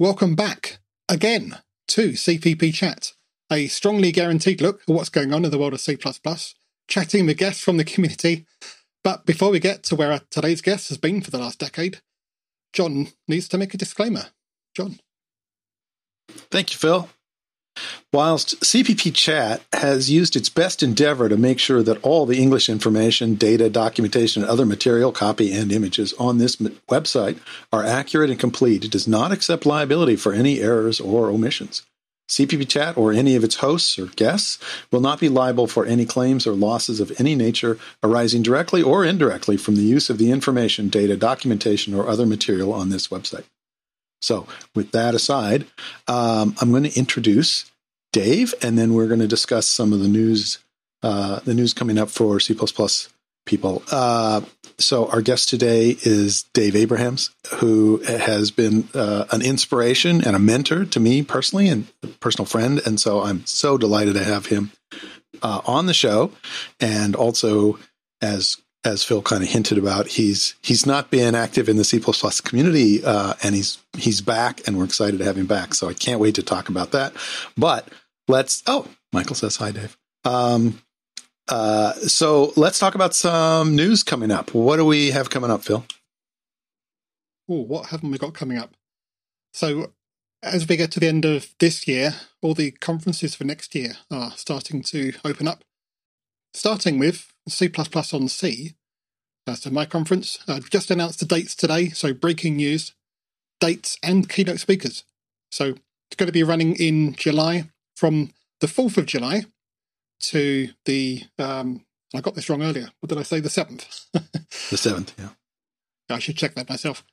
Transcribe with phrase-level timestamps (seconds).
[0.00, 0.78] welcome back
[1.10, 3.12] again to CPP Chat,
[3.52, 5.94] a strongly guaranteed look at what's going on in the world of C,
[6.88, 8.46] chatting with guests from the community.
[9.04, 12.00] But before we get to where today's guest has been for the last decade,
[12.72, 14.28] John needs to make a disclaimer.
[14.74, 14.98] John.
[16.30, 17.10] Thank you, Phil.
[18.12, 22.68] Whilst CPP Chat has used its best endeavor to make sure that all the English
[22.68, 27.38] information, data, documentation, and other material, copy, and images on this website
[27.72, 31.82] are accurate and complete, it does not accept liability for any errors or omissions.
[32.30, 34.58] CPP Chat or any of its hosts or guests
[34.92, 39.04] will not be liable for any claims or losses of any nature arising directly or
[39.04, 43.44] indirectly from the use of the information, data, documentation, or other material on this website.
[44.22, 45.66] So, with that aside,
[46.06, 47.69] um, I'm going to introduce
[48.12, 50.58] Dave, and then we're going to discuss some of the news,
[51.02, 52.54] uh, the news coming up for C++
[53.46, 53.82] people.
[53.90, 54.42] Uh,
[54.78, 60.38] so, our guest today is Dave Abrahams, who has been uh, an inspiration and a
[60.38, 62.80] mentor to me personally, and a personal friend.
[62.86, 64.72] And so, I'm so delighted to have him
[65.42, 66.32] uh, on the show,
[66.80, 67.78] and also
[68.22, 72.00] as as Phil kind of hinted about, he's he's not been active in the C
[72.42, 75.74] community, uh, and he's he's back, and we're excited to have him back.
[75.74, 77.12] So I can't wait to talk about that.
[77.56, 77.88] But
[78.28, 78.62] let's.
[78.66, 79.96] Oh, Michael says hi, Dave.
[80.24, 80.80] Um,
[81.48, 84.54] uh, so let's talk about some news coming up.
[84.54, 85.84] What do we have coming up, Phil?
[87.48, 88.74] Oh, what haven't we got coming up?
[89.52, 89.92] So
[90.42, 93.94] as we get to the end of this year, all the conferences for next year
[94.10, 95.64] are starting to open up.
[96.54, 97.70] Starting with C++
[98.12, 98.74] on Sea.
[99.46, 101.88] Uh, so my conference uh, just announced the dates today.
[101.88, 102.94] So breaking news,
[103.58, 105.04] dates and keynote speakers.
[105.50, 105.74] So
[106.10, 109.44] it's going to be running in July from the 4th of July
[110.20, 112.90] to the, um, I got this wrong earlier.
[113.00, 113.40] What did I say?
[113.40, 114.06] The 7th.
[114.12, 115.30] the 7th, yeah.
[116.10, 117.04] I should check that myself.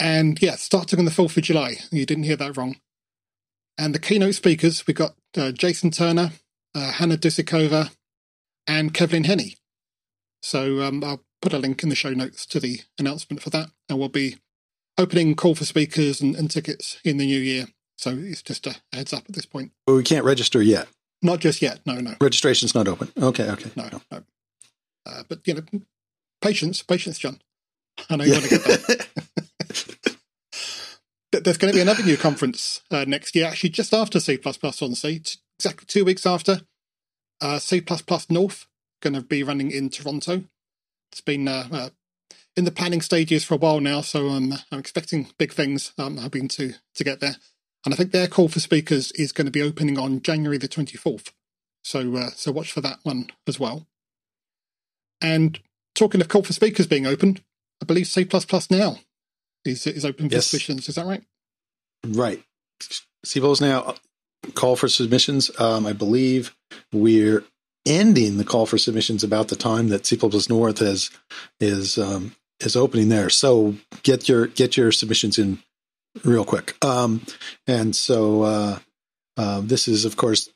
[0.00, 1.76] And yeah, starting on the 4th of July.
[1.90, 2.76] You didn't hear that wrong.
[3.76, 6.32] And the keynote speakers, we've got uh, Jason Turner,
[6.74, 7.90] uh, Hana Dusíková,
[8.66, 9.56] and Kevlin Henney.
[10.42, 13.70] So um, I'll put a link in the show notes to the announcement for that,
[13.88, 14.36] and we'll be
[14.98, 17.66] opening call for speakers and, and tickets in the new year.
[17.96, 19.72] So it's just a heads up at this point.
[19.86, 20.88] But we can't register yet.
[21.22, 21.80] Not just yet.
[21.86, 22.14] No, no.
[22.20, 23.10] Registration's not open.
[23.16, 23.70] Okay, okay.
[23.76, 24.00] No, no.
[24.10, 24.22] no.
[25.06, 25.62] Uh, but you know,
[26.42, 27.40] patience, patience, John.
[28.10, 28.96] I know you want to get there.
[31.42, 34.94] There's going to be another new conference uh, next year, actually, just after C on
[34.94, 35.22] Sea,
[35.58, 36.60] exactly two weeks after
[37.40, 37.82] uh, C++
[38.30, 38.66] North
[39.00, 40.44] going to be running in Toronto.
[41.12, 41.90] It's been uh, uh,
[42.56, 45.92] in the planning stages for a while now, so I'm expecting big things.
[45.98, 47.36] I'm hoping to to get there,
[47.84, 50.68] and I think their call for speakers is going to be opening on January the
[50.68, 51.32] 24th.
[51.82, 53.86] So uh, so watch for that one as well.
[55.20, 55.60] And
[55.94, 57.38] talking of call for speakers being open,
[57.80, 58.26] I believe C++
[58.70, 58.98] now
[59.64, 60.46] is is open for yes.
[60.46, 60.88] submissions.
[60.88, 61.22] Is that right?
[62.04, 62.42] Right.
[63.24, 63.94] C++Now
[64.54, 65.50] call for submissions.
[65.58, 66.54] Um, I believe
[66.92, 67.44] we're
[67.86, 70.18] ending the call for submissions about the time that C++
[70.48, 71.10] North is
[71.60, 73.30] is um, is opening there.
[73.30, 75.58] So get your get your submissions in
[76.24, 76.82] real quick.
[76.84, 77.24] Um,
[77.66, 78.78] and so uh,
[79.36, 80.48] uh, this is of course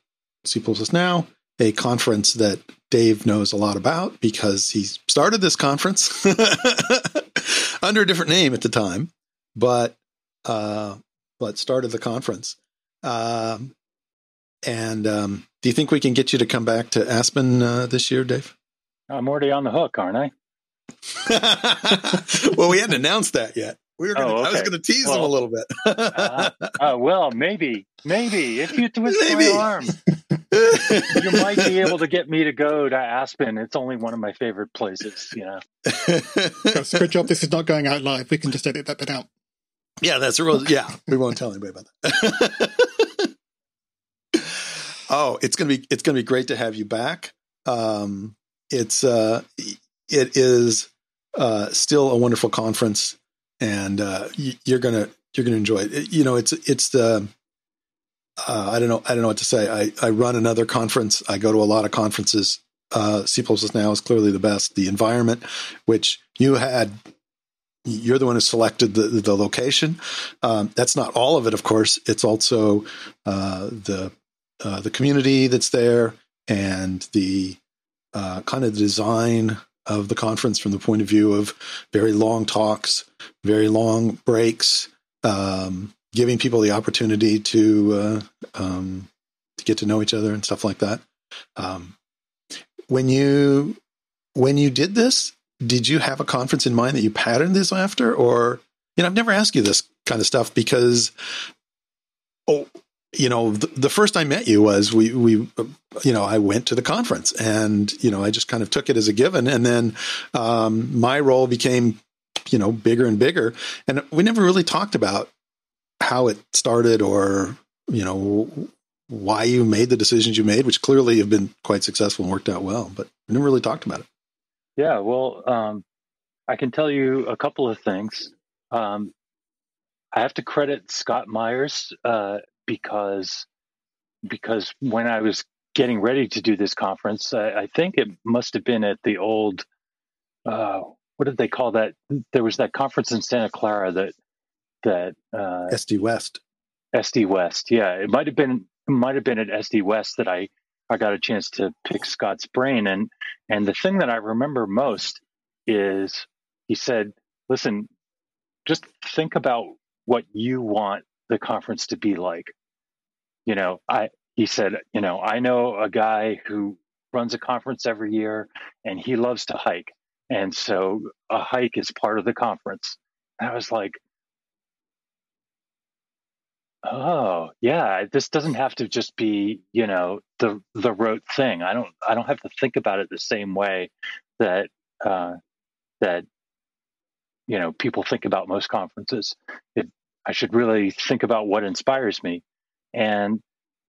[0.44, 0.62] C++
[0.92, 1.26] Now,
[1.58, 6.24] a conference that Dave knows a lot about because he started this conference
[7.82, 9.10] under a different name at the time,
[9.54, 9.96] but
[10.44, 10.96] uh,
[11.38, 12.56] but started the conference.
[13.02, 13.74] Um,
[14.66, 17.86] and um, do you think we can get you to come back to Aspen uh,
[17.86, 18.56] this year, Dave?
[19.08, 20.30] I'm already on the hook, aren't I?
[22.56, 23.78] well, we hadn't announced that yet.
[23.98, 24.48] We were gonna, oh, okay.
[24.48, 25.64] I was going to tease well, them a little bit.
[25.86, 29.52] uh, uh, well, maybe, maybe if you twist maybe.
[29.52, 29.84] my arm,
[30.52, 33.58] you might be able to get me to go to Aspen.
[33.58, 35.32] It's only one of my favorite places.
[35.34, 35.60] You know.
[36.98, 37.26] good job.
[37.26, 38.30] This is not going out live.
[38.30, 39.26] We can just edit that bit out.
[40.00, 40.62] Yeah, that's a real.
[40.70, 42.98] Yeah, we won't tell anybody about that.
[45.10, 47.32] Oh, it's gonna be it's gonna be great to have you back.
[47.66, 48.36] Um,
[48.70, 50.90] it's uh, it is
[51.36, 53.18] uh, still a wonderful conference,
[53.60, 54.28] and uh,
[54.64, 56.12] you're gonna you're gonna enjoy it.
[56.12, 57.26] You know, it's it's the
[58.46, 59.68] uh, I don't know I don't know what to say.
[59.68, 61.22] I I run another conference.
[61.28, 62.60] I go to a lot of conferences.
[62.90, 64.74] Uh, C++ plus now is clearly the best.
[64.74, 65.42] The environment,
[65.84, 66.90] which you had
[67.84, 70.00] you're the one who selected the, the location.
[70.42, 71.98] Um, that's not all of it, of course.
[72.06, 72.84] It's also
[73.24, 74.12] uh, the
[74.64, 76.14] uh, the community that's there
[76.46, 77.56] and the
[78.14, 81.54] uh, kind of design of the conference from the point of view of
[81.92, 83.08] very long talks,
[83.44, 84.88] very long breaks,
[85.24, 88.20] um, giving people the opportunity to uh,
[88.54, 89.08] um,
[89.56, 91.00] to get to know each other and stuff like that.
[91.56, 91.96] Um,
[92.88, 93.76] when you
[94.34, 95.32] when you did this,
[95.64, 98.60] did you have a conference in mind that you patterned this after, or
[98.96, 101.12] you know, I've never asked you this kind of stuff because,
[102.46, 102.66] oh,
[103.12, 105.48] you know, the, the, first I met you was we, we,
[106.04, 108.90] you know, I went to the conference and, you know, I just kind of took
[108.90, 109.48] it as a given.
[109.48, 109.96] And then
[110.34, 112.00] um, my role became,
[112.50, 113.54] you know, bigger and bigger.
[113.86, 115.30] And we never really talked about
[116.00, 117.56] how it started or,
[117.86, 118.50] you know,
[119.08, 122.48] why you made the decisions you made, which clearly have been quite successful and worked
[122.48, 124.06] out well, but we never really talked about it.
[124.76, 124.98] Yeah.
[124.98, 125.84] Well, um,
[126.46, 128.30] I can tell you a couple of things.
[128.70, 129.12] Um,
[130.12, 132.38] I have to credit Scott Meyers uh,
[132.68, 133.46] because
[134.28, 135.44] because when I was
[135.74, 139.18] getting ready to do this conference, I, I think it must have been at the
[139.18, 139.64] old
[140.46, 140.82] uh,
[141.16, 141.94] what did they call that?
[142.32, 144.12] There was that conference in Santa Clara that
[144.84, 146.40] that uh, SD West.
[146.94, 150.48] SD West, yeah, it might have been might have been at SD West that I
[150.88, 153.10] I got a chance to pick Scott's brain, and
[153.48, 155.20] and the thing that I remember most
[155.66, 156.26] is
[156.68, 157.12] he said,
[157.48, 157.88] "Listen,
[158.66, 159.66] just think about
[160.04, 162.46] what you want the conference to be like."
[163.48, 166.78] You know, I he said, you know, I know a guy who
[167.14, 168.48] runs a conference every year,
[168.86, 169.92] and he loves to hike,
[170.30, 172.98] and so a hike is part of the conference.
[173.40, 173.92] And I was like,
[176.84, 181.62] Oh, yeah, this doesn't have to just be, you know, the the rote thing.
[181.62, 183.90] I don't I don't have to think about it the same way
[184.40, 184.70] that
[185.04, 185.34] uh
[186.02, 186.24] that
[187.48, 189.34] you know, people think about most conferences.
[189.76, 189.88] It,
[190.26, 192.42] I should really think about what inspires me.
[192.94, 193.40] And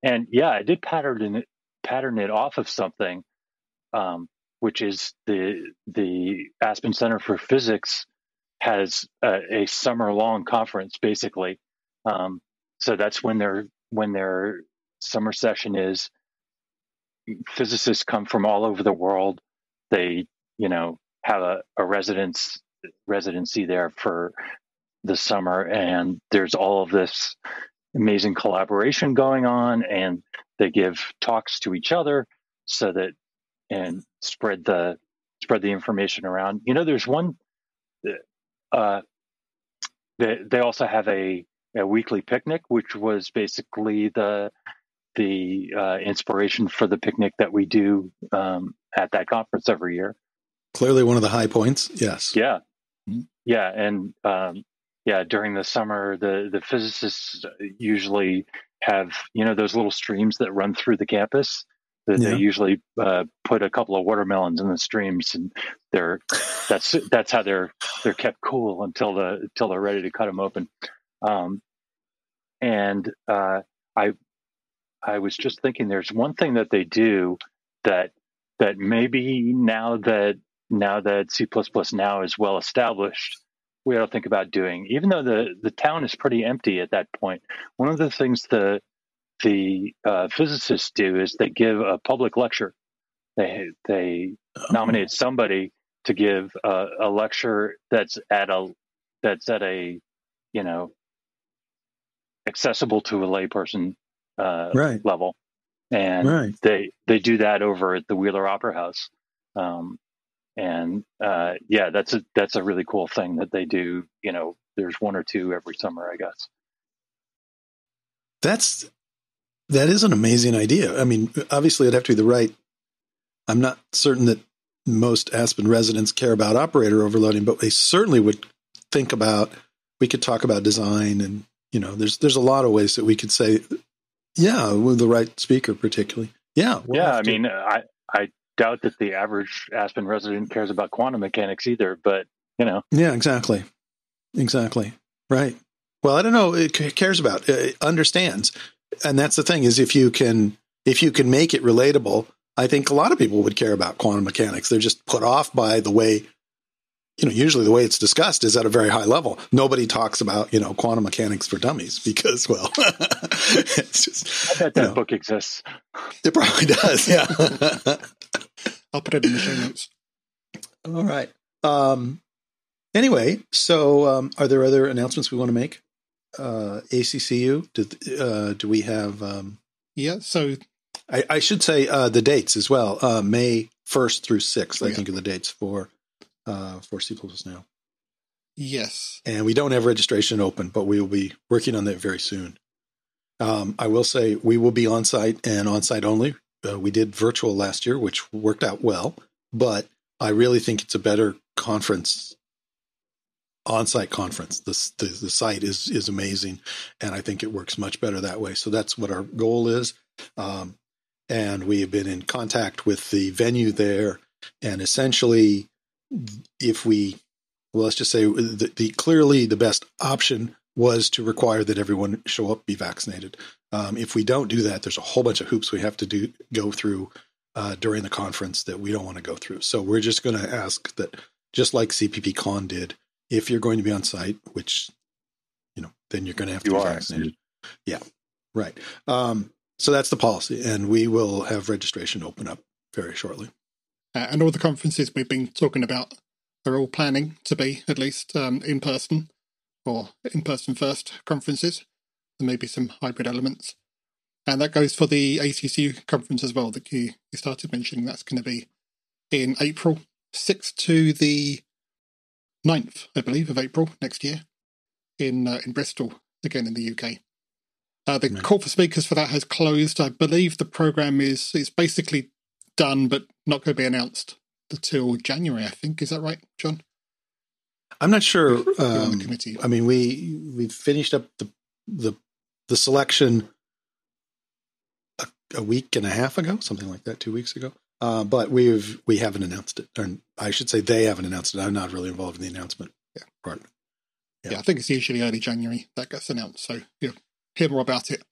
[0.03, 1.45] and yeah, I did pattern it
[1.83, 3.23] pattern it off of something
[3.93, 4.27] um
[4.61, 8.05] which is the the Aspen Center for Physics
[8.61, 11.57] has a, a summer long conference basically
[12.05, 12.41] um,
[12.79, 14.61] so that's when their when their
[15.01, 16.09] summer session is.
[17.49, 19.41] Physicists come from all over the world.
[19.91, 22.59] They, you know, have a, a residence
[23.07, 24.33] residency there for
[25.03, 27.35] the summer, and there's all of this
[27.95, 30.23] amazing collaboration going on, and
[30.57, 32.27] they give talks to each other
[32.65, 33.11] so that
[33.69, 34.97] and spread the
[35.43, 36.61] spread the information around.
[36.65, 37.37] You know, there's one.
[38.71, 39.01] Uh,
[40.19, 41.45] they, they also have a
[41.77, 44.51] a weekly picnic, which was basically the
[45.15, 50.15] the uh, inspiration for the picnic that we do um, at that conference every year.
[50.73, 51.89] Clearly, one of the high points.
[51.93, 52.35] Yes.
[52.35, 52.59] Yeah,
[53.45, 54.63] yeah, and um,
[55.05, 57.45] yeah, during the summer, the the physicists
[57.77, 58.45] usually
[58.81, 61.65] have you know those little streams that run through the campus.
[62.07, 62.31] That yeah.
[62.31, 65.51] They usually uh, put a couple of watermelons in the streams, and
[65.91, 66.19] they're
[66.67, 67.71] that's that's how they're
[68.03, 70.67] they're kept cool until the until they're ready to cut them open.
[71.21, 71.61] Um,
[72.61, 73.61] and uh,
[73.95, 74.13] I
[75.03, 77.37] I was just thinking, there's one thing that they do
[77.83, 78.11] that
[78.59, 80.35] that maybe now that
[80.69, 81.47] now that C
[81.93, 83.37] now is well established,
[83.85, 84.87] we ought to think about doing.
[84.89, 87.41] Even though the the town is pretty empty at that point,
[87.77, 88.81] one of the things the
[89.43, 92.73] the uh, physicists do is they give a public lecture.
[93.37, 94.65] They they oh.
[94.71, 95.71] nominate somebody
[96.05, 98.67] to give a, a lecture that's at a
[99.23, 99.99] that's at a
[100.53, 100.91] you know
[102.47, 103.95] accessible to a layperson
[104.37, 104.99] uh, right.
[105.05, 105.35] level,
[105.91, 106.55] and right.
[106.61, 109.09] they they do that over at the Wheeler Opera House.
[109.55, 109.97] Um,
[110.59, 114.03] and uh, yeah, that's a that's a really cool thing that they do.
[114.21, 116.47] You know, there's one or two every summer, I guess.
[118.41, 118.89] That's
[119.69, 120.99] that is an amazing idea.
[120.99, 122.53] I mean, obviously, it'd have to be the right.
[123.47, 124.39] I'm not certain that
[124.85, 128.45] most Aspen residents care about operator overloading, but they certainly would
[128.91, 129.51] think about.
[130.01, 133.05] We could talk about design and you know, there's there's a lot of ways that
[133.05, 133.59] we could say,
[134.35, 136.33] yeah, with the right speaker, particularly.
[136.55, 137.17] Yeah, we'll yeah.
[137.17, 141.97] I mean, I I doubt that the average Aspen resident cares about quantum mechanics either,
[142.03, 142.27] but
[142.59, 142.83] you know.
[142.91, 143.63] Yeah, exactly,
[144.37, 144.93] exactly,
[145.29, 145.55] right.
[146.03, 146.53] Well, I don't know.
[146.53, 148.51] It cares about, uh, it understands,
[149.03, 152.67] and that's the thing is if you can if you can make it relatable, I
[152.67, 154.69] think a lot of people would care about quantum mechanics.
[154.69, 156.25] They're just put off by the way
[157.21, 159.37] you know, usually the way it's discussed is at a very high level.
[159.51, 164.51] Nobody talks about, you know, quantum mechanics for dummies because, well, it's just.
[164.51, 165.61] I bet that know, book exists.
[166.23, 167.09] It probably does.
[167.09, 167.25] Yeah.
[168.93, 169.89] I'll put it in the show notes.
[170.85, 171.31] All right.
[171.63, 172.21] Um,
[172.93, 175.81] anyway, so um, are there other announcements we want to make?
[176.37, 179.21] Uh, ACCU, do, uh, do we have?
[179.21, 179.57] Um,
[179.95, 180.19] yeah.
[180.19, 180.55] So
[181.09, 182.99] I, I should say uh, the dates as well.
[183.01, 185.89] Uh, May 1st through 6th, oh, I think are the dates for
[186.45, 187.65] uh, for C++ now.
[188.55, 189.21] Yes.
[189.25, 192.57] And we don't have registration open, but we will be working on that very soon.
[193.39, 196.35] Um, I will say we will be on site and on site only.
[196.67, 199.15] Uh, we did virtual last year, which worked out well,
[199.53, 199.87] but
[200.19, 202.35] I really think it's a better conference
[203.65, 204.59] on-site conference.
[204.59, 206.59] The, the, the site is is amazing,
[206.99, 208.53] and I think it works much better that way.
[208.55, 209.93] So that's what our goal is.
[210.37, 210.75] Um,
[211.29, 214.19] and we have been in contact with the venue there,
[214.61, 215.67] and essentially,
[216.59, 217.17] if we
[217.73, 222.23] well, let's just say the, the clearly the best option was to require that everyone
[222.25, 223.37] show up be vaccinated.
[223.71, 226.05] Um, if we don't do that, there's a whole bunch of hoops we have to
[226.05, 227.11] do go through
[227.55, 229.61] uh, during the conference that we don't want to go through.
[229.61, 231.15] So we're just going to ask that,
[231.53, 232.95] just like CPP Con did,
[233.29, 234.89] if you're going to be on site, which
[235.75, 236.93] you know, then you're going to have to You be are.
[236.93, 237.35] vaccinated.
[237.85, 237.99] Yeah,
[238.55, 238.77] right.
[239.07, 242.59] Um, so that's the policy, and we will have registration open up
[242.95, 243.49] very shortly.
[244.15, 246.15] Uh, and all the conferences we've been talking about
[246.65, 249.29] are all planning to be at least um, in person
[249.85, 251.85] or in person first conferences.
[252.39, 253.75] There may be some hybrid elements.
[254.47, 258.05] And that goes for the ACC conference as well that you, you started mentioning.
[258.05, 258.67] That's going to be
[259.29, 259.99] in April
[260.33, 261.61] 6th to the
[262.65, 264.41] 9th, I believe, of April next year
[265.17, 267.19] in uh, in Bristol, again in the UK.
[268.07, 270.01] Uh, the call for speakers for that has closed.
[270.01, 272.31] I believe the program is is basically
[272.75, 274.37] done, but not going to be announced
[274.71, 275.65] until January.
[275.65, 276.81] I think is that right, John?
[278.01, 278.57] I'm not sure.
[278.79, 279.57] Um, the committee.
[279.61, 281.49] I mean, we we finished up the
[281.87, 282.13] the
[282.69, 283.49] the selection
[285.19, 287.73] a, a week and a half ago, something like that, two weeks ago.
[288.01, 290.07] Uh, but we've we haven't announced it, or
[290.37, 291.59] I should say they haven't announced it.
[291.59, 293.23] I'm not really involved in the announcement Yeah.
[293.43, 293.61] part.
[294.45, 294.51] Yeah.
[294.51, 294.59] Yeah.
[294.59, 296.63] I think it's usually early January that gets announced.
[296.65, 297.15] So you'll
[297.55, 298.23] hear more about it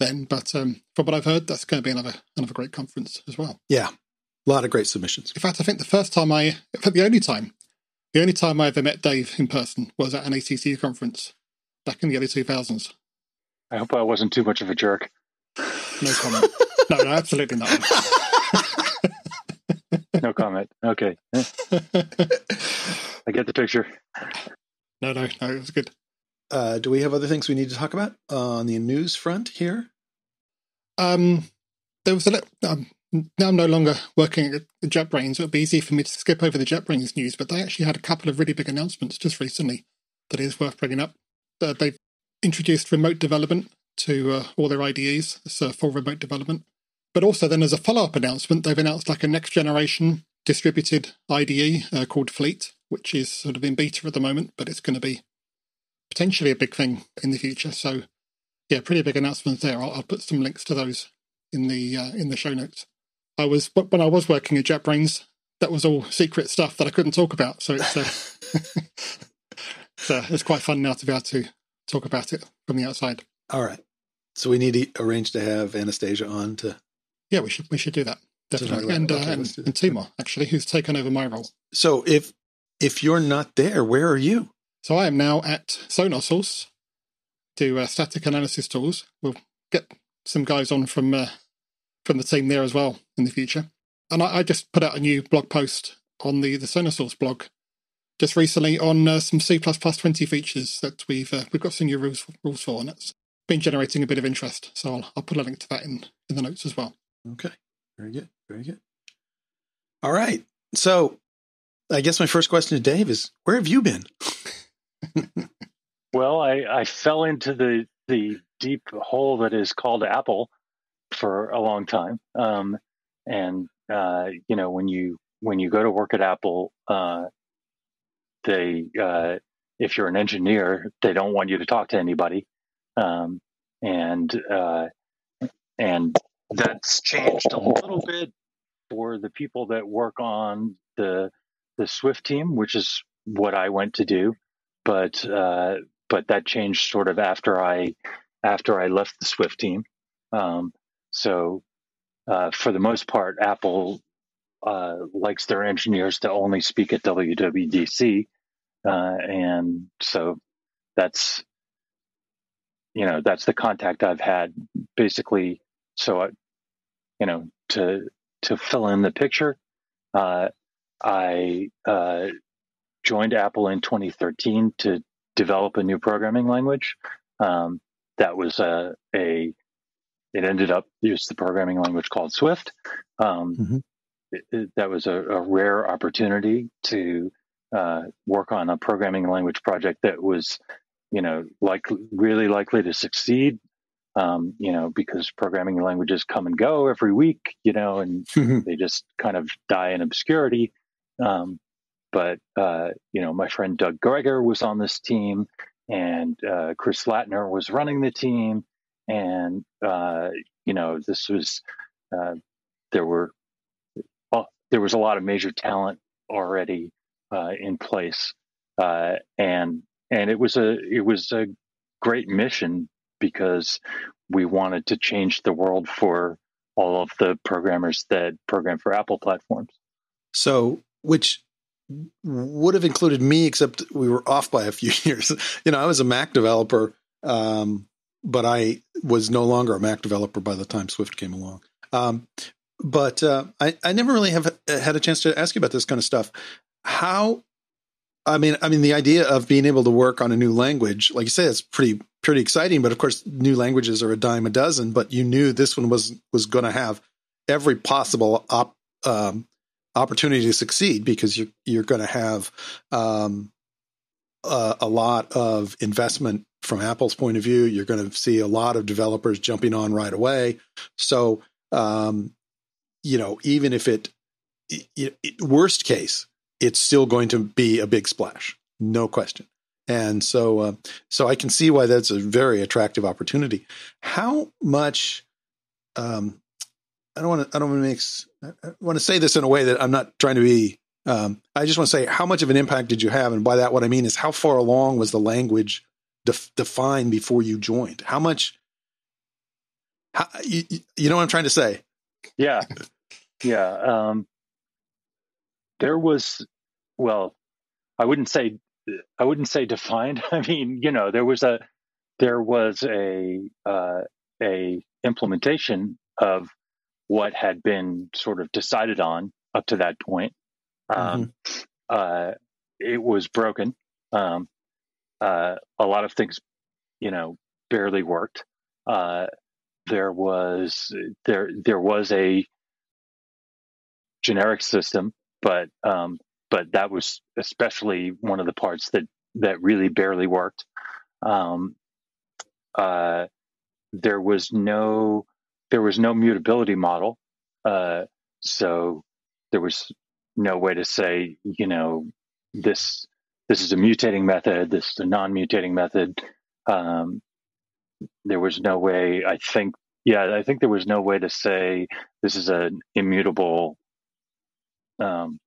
[0.00, 0.24] then.
[0.24, 3.38] But um, from what I've heard, that's going to be another another great conference as
[3.38, 3.60] well.
[3.68, 5.32] Yeah, a lot of great submissions.
[5.36, 6.42] In fact, I think the first time I,
[6.74, 7.52] in fact, the only time,
[8.12, 11.32] the only time I ever met Dave in person was at an ACC conference
[11.84, 12.92] back in the early 2000s.
[13.70, 15.10] I hope I wasn't too much of a jerk.
[15.58, 16.52] No comment.
[16.90, 17.70] no, no, absolutely not.
[20.22, 20.70] No comment.
[20.84, 21.16] Okay.
[21.34, 21.42] I
[23.32, 23.86] get the picture.
[25.02, 25.90] no, no, no, it was good.
[26.50, 29.50] Uh, do we have other things we need to talk about on the news front
[29.50, 29.90] here?
[30.98, 31.44] Um,
[32.04, 32.48] there was a little.
[32.66, 32.86] Um,
[33.38, 35.38] now I'm no longer working at the JetBrains.
[35.38, 37.86] It would be easy for me to skip over the JetBrains news, but they actually
[37.86, 39.84] had a couple of really big announcements just recently
[40.30, 41.14] that is worth bringing up.
[41.60, 41.96] Uh, they've
[42.46, 46.64] introduced remote development to uh, all their IDEs, so full remote development.
[47.12, 51.12] But also, then as a follow up announcement, they've announced like a next generation distributed
[51.28, 54.80] IDE uh, called Fleet, which is sort of in beta at the moment, but it's
[54.80, 55.22] going to be
[56.10, 57.72] potentially a big thing in the future.
[57.72, 58.02] So,
[58.70, 59.82] yeah, pretty big announcements there.
[59.82, 61.08] I'll, I'll put some links to those
[61.52, 62.86] in the uh, in the show notes.
[63.36, 65.24] I was when I was working at JetBrains,
[65.60, 67.62] that was all secret stuff that I couldn't talk about.
[67.62, 68.04] So it's uh,
[69.96, 71.48] so it's quite fun now to be able to
[71.86, 73.24] talk about it from the outside.
[73.50, 73.80] All right.
[74.34, 76.76] So we need to arrange to have Anastasia on to.
[77.30, 78.18] Yeah, we should we should do that
[78.50, 78.94] definitely.
[78.94, 79.66] And uh, Okay, and, do that.
[79.66, 81.48] and Timur actually, who's taken over my role.
[81.72, 82.32] So if
[82.80, 84.50] if you're not there, where are you?
[84.82, 86.66] So I am now at SonarSource,
[87.56, 89.06] do uh, static analysis tools.
[89.22, 89.34] We'll
[89.72, 89.90] get
[90.24, 91.26] some guys on from uh,
[92.04, 93.66] from the team there as well in the future.
[94.10, 97.44] And I, I just put out a new blog post on the the SonarSource blog
[98.18, 101.98] just recently on uh, some C twenty features that we've uh, we've got some new
[101.98, 103.14] rules rules for, and it's
[103.48, 104.70] been generating a bit of interest.
[104.74, 106.94] So I'll, I'll put a link to that in in the notes as well.
[107.32, 107.52] Okay.
[107.98, 108.28] Very good.
[108.48, 108.80] Very good.
[110.02, 110.44] All right.
[110.74, 111.18] So
[111.90, 114.04] I guess my first question to Dave is where have you been?
[116.16, 120.48] Well, I, I fell into the the deep hole that is called Apple
[121.12, 122.18] for a long time.
[122.34, 122.78] Um,
[123.26, 127.24] and uh, you know, when you when you go to work at Apple, uh,
[128.46, 129.36] they uh,
[129.78, 132.46] if you're an engineer, they don't want you to talk to anybody.
[132.96, 133.40] Um,
[133.82, 134.86] and uh,
[135.78, 136.16] and
[136.50, 138.32] that's changed a little bit
[138.90, 141.30] for the people that work on the
[141.78, 144.34] the Swift team, which is what I went to do.
[144.84, 145.76] But uh,
[146.08, 147.94] but that changed sort of after I
[148.44, 149.84] after I left the Swift team.
[150.32, 150.72] Um,
[151.10, 151.62] so
[152.28, 154.00] uh, for the most part, Apple
[154.66, 158.26] uh, likes their engineers to only speak at WWDC,
[158.86, 160.38] uh, and so
[160.96, 161.44] that's
[162.94, 164.54] you know that's the contact I've had
[164.96, 165.60] basically.
[165.96, 166.28] So I,
[167.20, 168.08] you know to
[168.42, 169.56] to fill in the picture,
[170.14, 170.48] uh,
[171.02, 172.26] I uh,
[173.04, 175.02] joined Apple in 2013 to
[175.34, 176.96] develop a new programming language.
[177.40, 177.80] Um,
[178.18, 179.52] that was a, a
[180.32, 182.72] it ended up use the programming language called Swift.
[183.18, 183.82] Um, Mhm.
[184.32, 187.30] it- it- that was a, a rare opportunity to
[187.74, 190.58] uh, work on a programming language project that was,
[191.10, 193.58] you know, like really likely to succeed.
[194.14, 198.26] Um, you know, because programming languages come and go every week, you know, and
[198.64, 200.72] they just kind of die in obscurity.
[201.22, 201.60] Um,
[202.12, 205.46] but uh, you know, my friend Doug Gregor was on this team,
[205.90, 208.64] and uh, Chris Lattner was running the team,
[209.06, 210.30] and uh,
[210.64, 211.60] you know, this was
[212.16, 212.36] uh,
[212.92, 213.32] there were
[214.32, 215.98] well, there was a lot of major talent
[216.30, 216.90] already
[217.30, 218.34] uh, in place,
[218.78, 221.46] uh, and and it was a it was a
[222.00, 223.80] great mission because
[224.30, 226.38] we wanted to change the world for
[226.76, 229.70] all of the programmers that program for Apple platforms.
[230.34, 231.42] So, which
[232.24, 235.30] would have included me, except we were off by a few years.
[235.64, 237.88] You know, I was a Mac developer, um,
[238.22, 241.62] but I was no longer a Mac developer by the time Swift came along.
[241.92, 242.26] Um,
[242.80, 245.84] but uh, I, I never really have had a chance to ask you about this
[245.84, 246.30] kind of stuff.
[246.86, 247.42] How,
[248.24, 251.12] I mean, I mean, the idea of being able to work on a new language,
[251.12, 252.82] like you say, it's pretty pretty exciting.
[252.82, 254.92] But of course, new languages are a dime a dozen.
[254.92, 257.00] But you knew this one was was going to have
[257.48, 258.74] every possible op,
[259.04, 259.46] um,
[259.94, 262.50] opportunity to succeed because you're you're going to have
[262.92, 263.50] um,
[264.44, 267.64] a, a lot of investment from Apple's point of view.
[267.64, 270.58] You're going to see a lot of developers jumping on right away.
[270.96, 272.32] So um,
[273.02, 274.10] you know, even if it,
[274.68, 276.26] it, it, worst case,
[276.60, 279.46] it's still going to be a big splash, no question.
[279.88, 280.72] And so, uh,
[281.10, 283.66] so I can see why that's a very attractive opportunity.
[284.02, 285.24] How much?
[285.94, 286.40] Um,
[287.16, 287.56] I don't want to.
[287.56, 288.56] I don't want to make.
[288.64, 290.78] I want to say this in a way that I'm not trying to be.
[291.06, 293.44] Um, I just want to say how much of an impact did you have, and
[293.44, 295.84] by that, what I mean is how far along was the language
[296.24, 298.02] def- defined before you joined?
[298.02, 298.58] How much?
[300.14, 300.64] How, you,
[300.96, 301.82] you know what I'm trying to say?
[302.36, 302.62] Yeah.
[303.44, 303.68] Yeah.
[303.68, 304.26] Um,
[305.80, 306.46] there was,
[306.98, 307.34] well,
[307.98, 308.58] I wouldn't say,
[309.18, 310.22] I wouldn't say defined.
[310.32, 311.58] I mean, you know, there was a,
[312.18, 314.00] there was a, uh,
[314.42, 316.48] a implementation of
[317.08, 320.32] what had been sort of decided on up to that point.
[320.94, 321.62] Um, mm-hmm.
[321.88, 322.32] uh,
[322.78, 323.74] it was broken.
[324.12, 324.48] Um,
[325.20, 326.38] uh, a lot of things,
[327.00, 327.36] you know,
[327.70, 328.44] barely worked.
[328.86, 329.26] Uh,
[329.86, 330.92] there was
[331.24, 332.44] there there was a
[334.22, 336.18] generic system, but um,
[336.50, 339.04] but that was especially one of the parts that
[339.36, 340.64] that really barely worked.
[341.22, 341.76] Um,
[342.76, 343.26] uh,
[343.92, 345.26] there was no
[345.70, 347.18] there was no mutability model,
[347.64, 348.04] uh,
[348.40, 349.02] so
[349.52, 349.90] there was
[350.36, 352.06] no way to say you know
[352.54, 353.06] this
[353.48, 356.20] this is a mutating method, this is a non-mutating method.
[356.68, 357.22] Um,
[358.24, 359.22] there was no way.
[359.26, 361.88] I think yeah, I think there was no way to say
[362.22, 363.76] this is an immutable
[364.98, 365.38] um,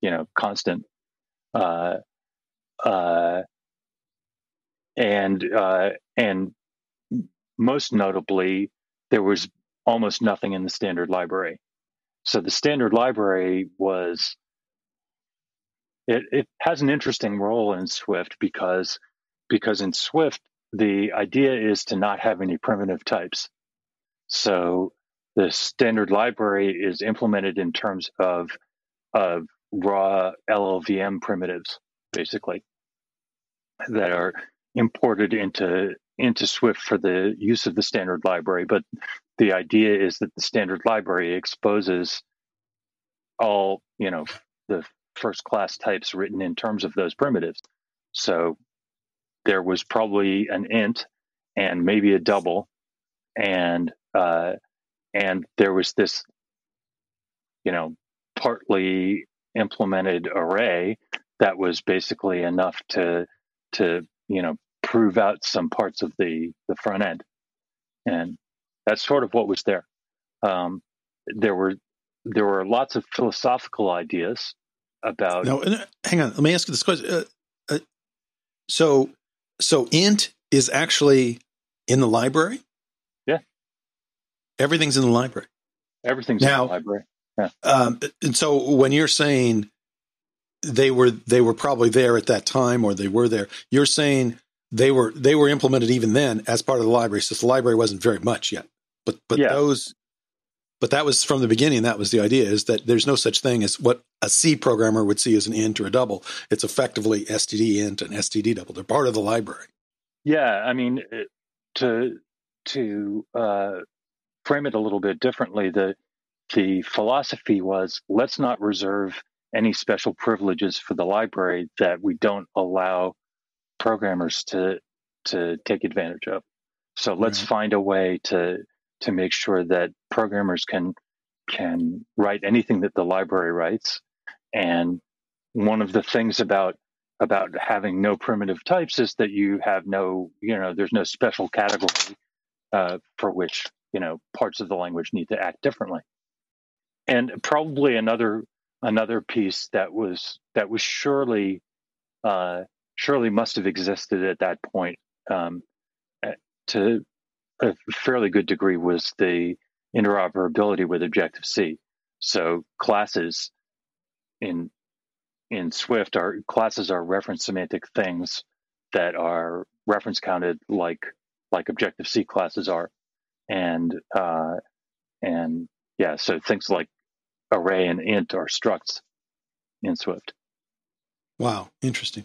[0.00, 0.84] you know, constant.
[1.54, 1.96] Uh,
[2.84, 3.42] uh,
[4.96, 6.52] and uh, and
[7.58, 8.70] most notably,
[9.10, 9.48] there was
[9.84, 11.58] almost nothing in the standard library.
[12.24, 14.36] So the standard library was
[16.06, 18.98] it, it has an interesting role in Swift because
[19.48, 20.40] because in Swift
[20.72, 23.48] the idea is to not have any primitive types.
[24.28, 24.92] So
[25.36, 28.50] the standard library is implemented in terms of
[29.16, 31.80] of raw LLVM primitives,
[32.12, 32.62] basically,
[33.88, 34.34] that are
[34.74, 38.66] imported into into Swift for the use of the standard library.
[38.66, 38.82] But
[39.38, 42.22] the idea is that the standard library exposes
[43.38, 44.24] all, you know,
[44.68, 47.60] the first class types written in terms of those primitives.
[48.12, 48.56] So
[49.46, 51.06] there was probably an int
[51.56, 52.68] and maybe a double,
[53.36, 54.54] and uh,
[55.14, 56.24] and there was this,
[57.64, 57.94] you know,
[58.36, 59.26] partly
[59.58, 60.98] implemented array
[61.40, 63.26] that was basically enough to
[63.72, 67.22] to you know prove out some parts of the the front end.
[68.04, 68.36] And
[68.86, 69.84] that's sort of what was there.
[70.46, 70.80] Um,
[71.26, 71.74] there were
[72.24, 74.54] there were lots of philosophical ideas
[75.04, 77.24] about no uh, hang on let me ask you this question uh,
[77.68, 77.78] uh,
[78.68, 79.10] so
[79.60, 81.38] so int is actually
[81.86, 82.60] in the library?
[83.26, 83.38] Yeah.
[84.58, 85.48] Everything's in the library?
[86.04, 87.02] Everything's now, in the library
[87.38, 87.50] yeah.
[87.62, 89.70] Um, and so when you're saying
[90.62, 94.38] they were they were probably there at that time or they were there, you're saying
[94.72, 97.22] they were they were implemented even then as part of the library.
[97.22, 98.66] So the library wasn't very much yet.
[99.04, 99.48] But but yeah.
[99.48, 99.94] those
[100.80, 101.82] but that was from the beginning.
[101.82, 105.04] That was the idea: is that there's no such thing as what a C programmer
[105.04, 106.24] would see as an int or a double.
[106.50, 108.74] It's effectively std int and std double.
[108.74, 109.66] They're part of the library.
[110.24, 111.02] Yeah, I mean
[111.76, 112.18] to
[112.66, 113.72] to uh,
[114.44, 115.94] frame it a little bit differently, the
[116.54, 119.20] the philosophy was let's not reserve
[119.54, 123.14] any special privileges for the library that we don't allow
[123.78, 124.78] programmers to
[125.26, 126.42] to take advantage of.
[126.96, 127.48] So let's right.
[127.48, 128.58] find a way to
[129.00, 130.94] to make sure that programmers can
[131.48, 134.00] can write anything that the library writes
[134.52, 135.00] and
[135.52, 136.76] one of the things about
[137.20, 141.48] about having no primitive types is that you have no, you know, there's no special
[141.48, 142.14] category
[142.72, 146.00] uh, for which you know parts of the language need to act differently.
[147.08, 148.44] And probably another
[148.82, 151.62] another piece that was that was surely
[152.24, 152.62] uh,
[152.96, 154.98] surely must have existed at that point
[155.30, 155.62] um,
[156.68, 157.04] to
[157.62, 159.54] a fairly good degree was the
[159.96, 161.78] interoperability with Objective C.
[162.18, 163.50] So classes
[164.40, 164.70] in
[165.50, 168.42] in Swift are classes are reference semantic things
[168.92, 171.00] that are reference counted like
[171.52, 172.90] like Objective C classes are,
[173.48, 174.56] and uh,
[175.22, 176.88] and yeah, so things like
[177.52, 179.00] array and int are structs
[179.82, 180.32] in Swift.
[181.38, 182.24] Wow, interesting.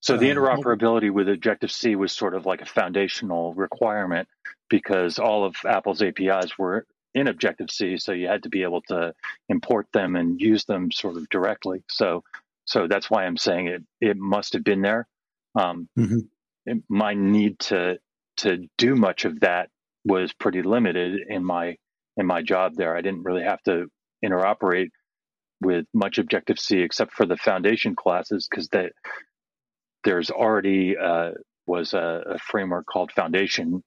[0.00, 4.28] So the uh, interoperability with Objective C was sort of like a foundational requirement
[4.68, 8.82] because all of Apple's APIs were in Objective C, so you had to be able
[8.82, 9.14] to
[9.48, 11.82] import them and use them sort of directly.
[11.88, 12.22] So
[12.66, 13.82] so that's why I'm saying it.
[14.00, 15.06] It must have been there.
[15.54, 16.18] Um, mm-hmm.
[16.66, 17.98] it, my need to
[18.38, 19.70] to do much of that
[20.04, 21.76] was pretty limited in my
[22.16, 22.96] in my job there.
[22.96, 23.90] I didn't really have to
[24.24, 24.90] interoperate
[25.60, 28.68] with much Objective C except for the foundation classes because
[30.04, 31.32] there's already uh,
[31.66, 33.82] was a, a, framework called Foundation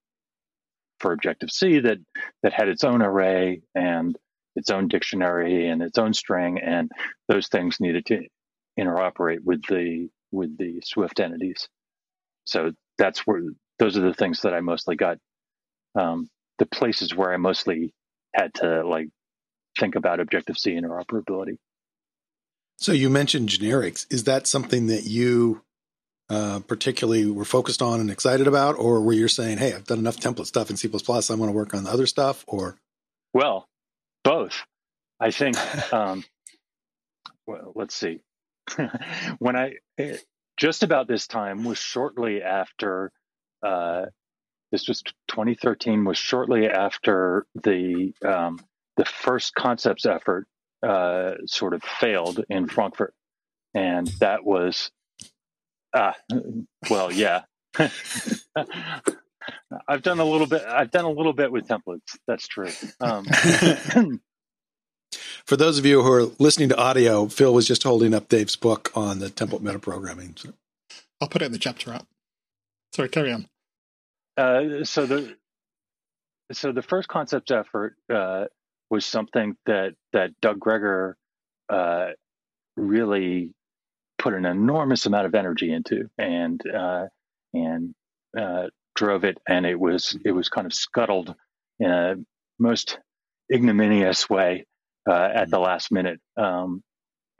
[0.99, 1.97] for Objective C that
[2.43, 4.17] that had its own array and
[4.55, 6.91] its own dictionary and its own string, and
[7.27, 8.21] those things needed to
[8.77, 11.67] interoperate with the with the Swift entities.
[12.45, 13.41] So that's where
[13.77, 15.17] those are the things that I mostly got.
[15.95, 17.93] Um, the places where I mostly
[18.35, 19.07] had to like
[19.77, 21.57] think about Objective C interoperability.
[22.77, 24.05] So you mentioned generics.
[24.09, 25.61] Is that something that you
[26.29, 29.99] uh, particularly were focused on and excited about, or were you saying, "Hey, I've done
[29.99, 30.87] enough template stuff in C++.
[30.87, 32.45] I want to work on the other stuff"?
[32.47, 32.77] Or
[33.33, 33.67] well,
[34.23, 34.63] both.
[35.19, 35.57] I think.
[35.91, 36.23] Um,
[37.47, 38.21] well, let's see.
[39.39, 40.17] when I eh,
[40.57, 43.11] just about this time was shortly after
[43.65, 44.05] uh,
[44.71, 48.59] this was 2013 was shortly after the um,
[48.99, 50.45] the first concepts effort
[50.85, 53.13] uh, sort of failed in Frankfurt,
[53.73, 54.91] and that was
[55.95, 56.15] ah
[56.89, 57.43] well yeah.
[59.87, 60.63] I've done a little bit.
[60.67, 62.17] I've done a little bit with templates.
[62.27, 62.71] That's true.
[62.99, 63.25] Um,
[65.45, 68.57] For those of you who are listening to audio, Phil was just holding up Dave's
[68.57, 70.37] book on the template metaprogramming.
[70.37, 70.53] So.
[71.21, 72.05] I'll put it in the chapter out.
[72.93, 73.47] Sorry, carry on.
[74.35, 75.37] Uh, so the
[76.51, 78.45] so the first concept effort uh,
[78.89, 81.17] was something that that Doug Gregor
[81.69, 82.09] uh,
[82.75, 83.53] really
[84.17, 87.05] put an enormous amount of energy into, and uh,
[87.53, 87.93] and
[88.37, 91.35] uh, drove it, and it was it was kind of scuttled
[91.79, 92.15] in a
[92.59, 92.99] most
[93.51, 94.65] ignominious way
[95.09, 96.19] uh, at the last minute.
[96.37, 96.83] Um,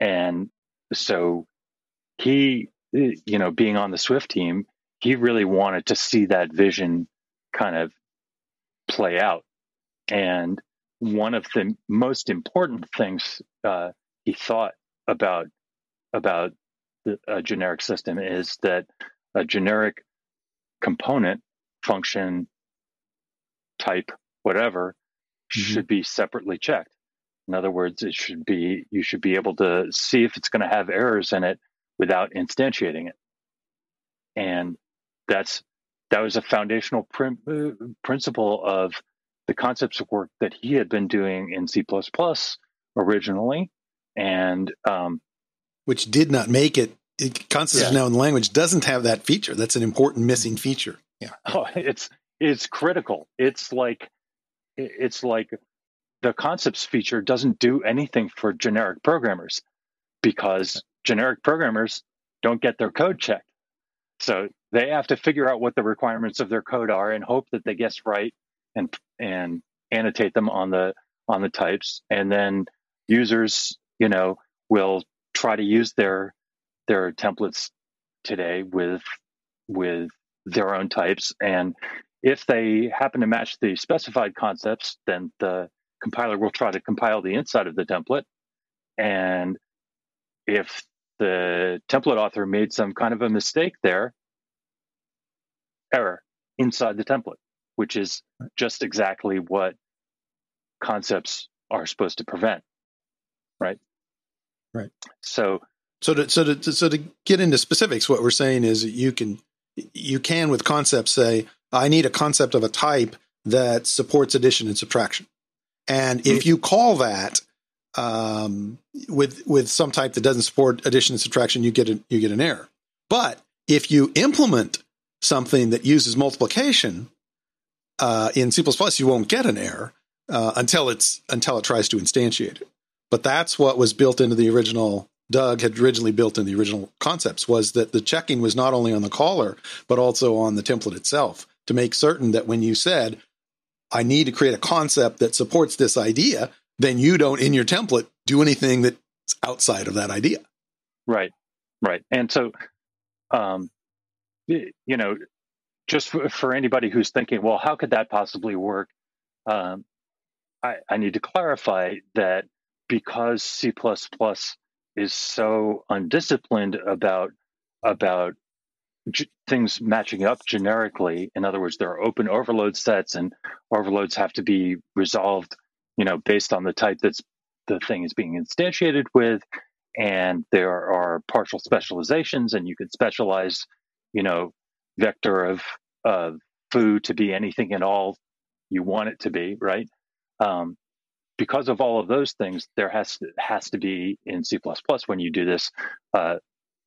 [0.00, 0.48] and
[0.92, 1.46] so
[2.18, 4.64] he, you know, being on the Swift team,
[5.00, 7.06] he really wanted to see that vision
[7.52, 7.92] kind of
[8.88, 9.44] play out.
[10.08, 10.60] And
[11.00, 13.90] one of the most important things uh,
[14.24, 14.72] he thought
[15.08, 15.46] about
[16.12, 16.52] about
[17.04, 18.86] the, a generic system is that
[19.34, 20.04] a generic
[20.80, 21.42] component
[21.84, 22.46] function
[23.78, 24.10] type
[24.42, 24.94] whatever
[25.54, 25.60] mm-hmm.
[25.60, 26.94] should be separately checked
[27.50, 30.62] in other words, it should be you should be able to see if it's going
[30.62, 31.58] to have errors in it
[31.98, 33.16] without instantiating it.
[34.36, 34.76] And
[35.26, 35.60] that's
[36.12, 38.94] that was a foundational prim, uh, principle of
[39.50, 41.84] the concepts of work that he had been doing in C++
[42.96, 43.68] originally,
[44.16, 45.20] and um,
[45.86, 46.96] which did not make it.
[47.18, 47.98] it concepts yeah.
[47.98, 49.56] now in the language doesn't have that feature.
[49.56, 51.00] That's an important missing feature.
[51.18, 53.26] Yeah, oh, it's it's critical.
[53.38, 54.08] It's like
[54.76, 55.50] it's like
[56.22, 59.60] the concepts feature doesn't do anything for generic programmers
[60.22, 62.04] because generic programmers
[62.40, 63.46] don't get their code checked.
[64.20, 67.48] So they have to figure out what the requirements of their code are and hope
[67.50, 68.32] that they guess right
[68.74, 70.94] and and annotate them on the
[71.28, 72.02] on the types.
[72.10, 72.66] And then
[73.08, 74.36] users, you know,
[74.68, 75.02] will
[75.34, 76.34] try to use their
[76.88, 77.70] their templates
[78.24, 79.02] today with
[79.68, 80.08] with
[80.46, 81.32] their own types.
[81.42, 81.74] And
[82.22, 85.68] if they happen to match the specified concepts then the
[86.02, 88.24] compiler will try to compile the inside of the template.
[88.98, 89.56] And
[90.46, 90.82] if
[91.18, 94.14] the template author made some kind of a mistake there,
[95.94, 96.22] error
[96.58, 97.36] inside the template,
[97.80, 98.22] which is
[98.58, 99.74] just exactly what
[100.84, 102.62] concepts are supposed to prevent.
[103.58, 103.78] Right.
[104.74, 104.90] Right.
[105.22, 105.62] So,
[106.02, 109.38] so to, so to, so to get into specifics, what we're saying is you can,
[109.94, 113.16] you can with concepts say, I need a concept of a type
[113.46, 115.24] that supports addition and subtraction.
[115.88, 117.40] And if you call that,
[117.96, 118.76] um,
[119.08, 122.30] with with some type that doesn't support addition and subtraction, you get a, you get
[122.30, 122.68] an error.
[123.08, 124.82] But if you implement
[125.22, 127.08] something that uses multiplication
[128.00, 128.64] uh, in C++,
[128.96, 129.92] you won't get an error
[130.28, 132.68] uh, until it's until it tries to instantiate it.
[133.10, 135.08] But that's what was built into the original.
[135.30, 138.92] Doug had originally built in the original concepts was that the checking was not only
[138.92, 142.74] on the caller but also on the template itself to make certain that when you
[142.74, 143.20] said,
[143.92, 147.64] "I need to create a concept that supports this idea," then you don't in your
[147.64, 148.96] template do anything that's
[149.44, 150.38] outside of that idea.
[151.06, 151.30] Right,
[151.80, 152.52] right, and so,
[153.30, 153.70] um,
[154.48, 155.16] you know,
[155.90, 158.88] just for, anybody who's thinking, well, how could that possibly work?
[159.44, 159.84] Um,
[160.62, 162.44] I, I need to clarify that
[162.88, 163.72] because C
[164.96, 167.30] is so undisciplined about
[167.82, 168.34] about
[169.10, 171.32] g- things matching up generically.
[171.34, 173.32] In other words, there are open overload sets, and
[173.74, 175.56] overloads have to be resolved,
[175.96, 177.20] you know, based on the type that's
[177.66, 179.42] the thing is being instantiated with.
[179.96, 183.66] And there are partial specializations, and you could specialize,
[184.12, 184.52] you know,
[185.00, 185.62] vector of
[186.04, 186.38] of
[186.70, 188.16] foo to be anything and all
[188.70, 189.88] you want it to be, right?
[190.38, 190.76] Um,
[191.36, 194.58] because of all of those things, there has to, has to be in C++
[195.06, 195.70] when you do this
[196.16, 196.36] uh,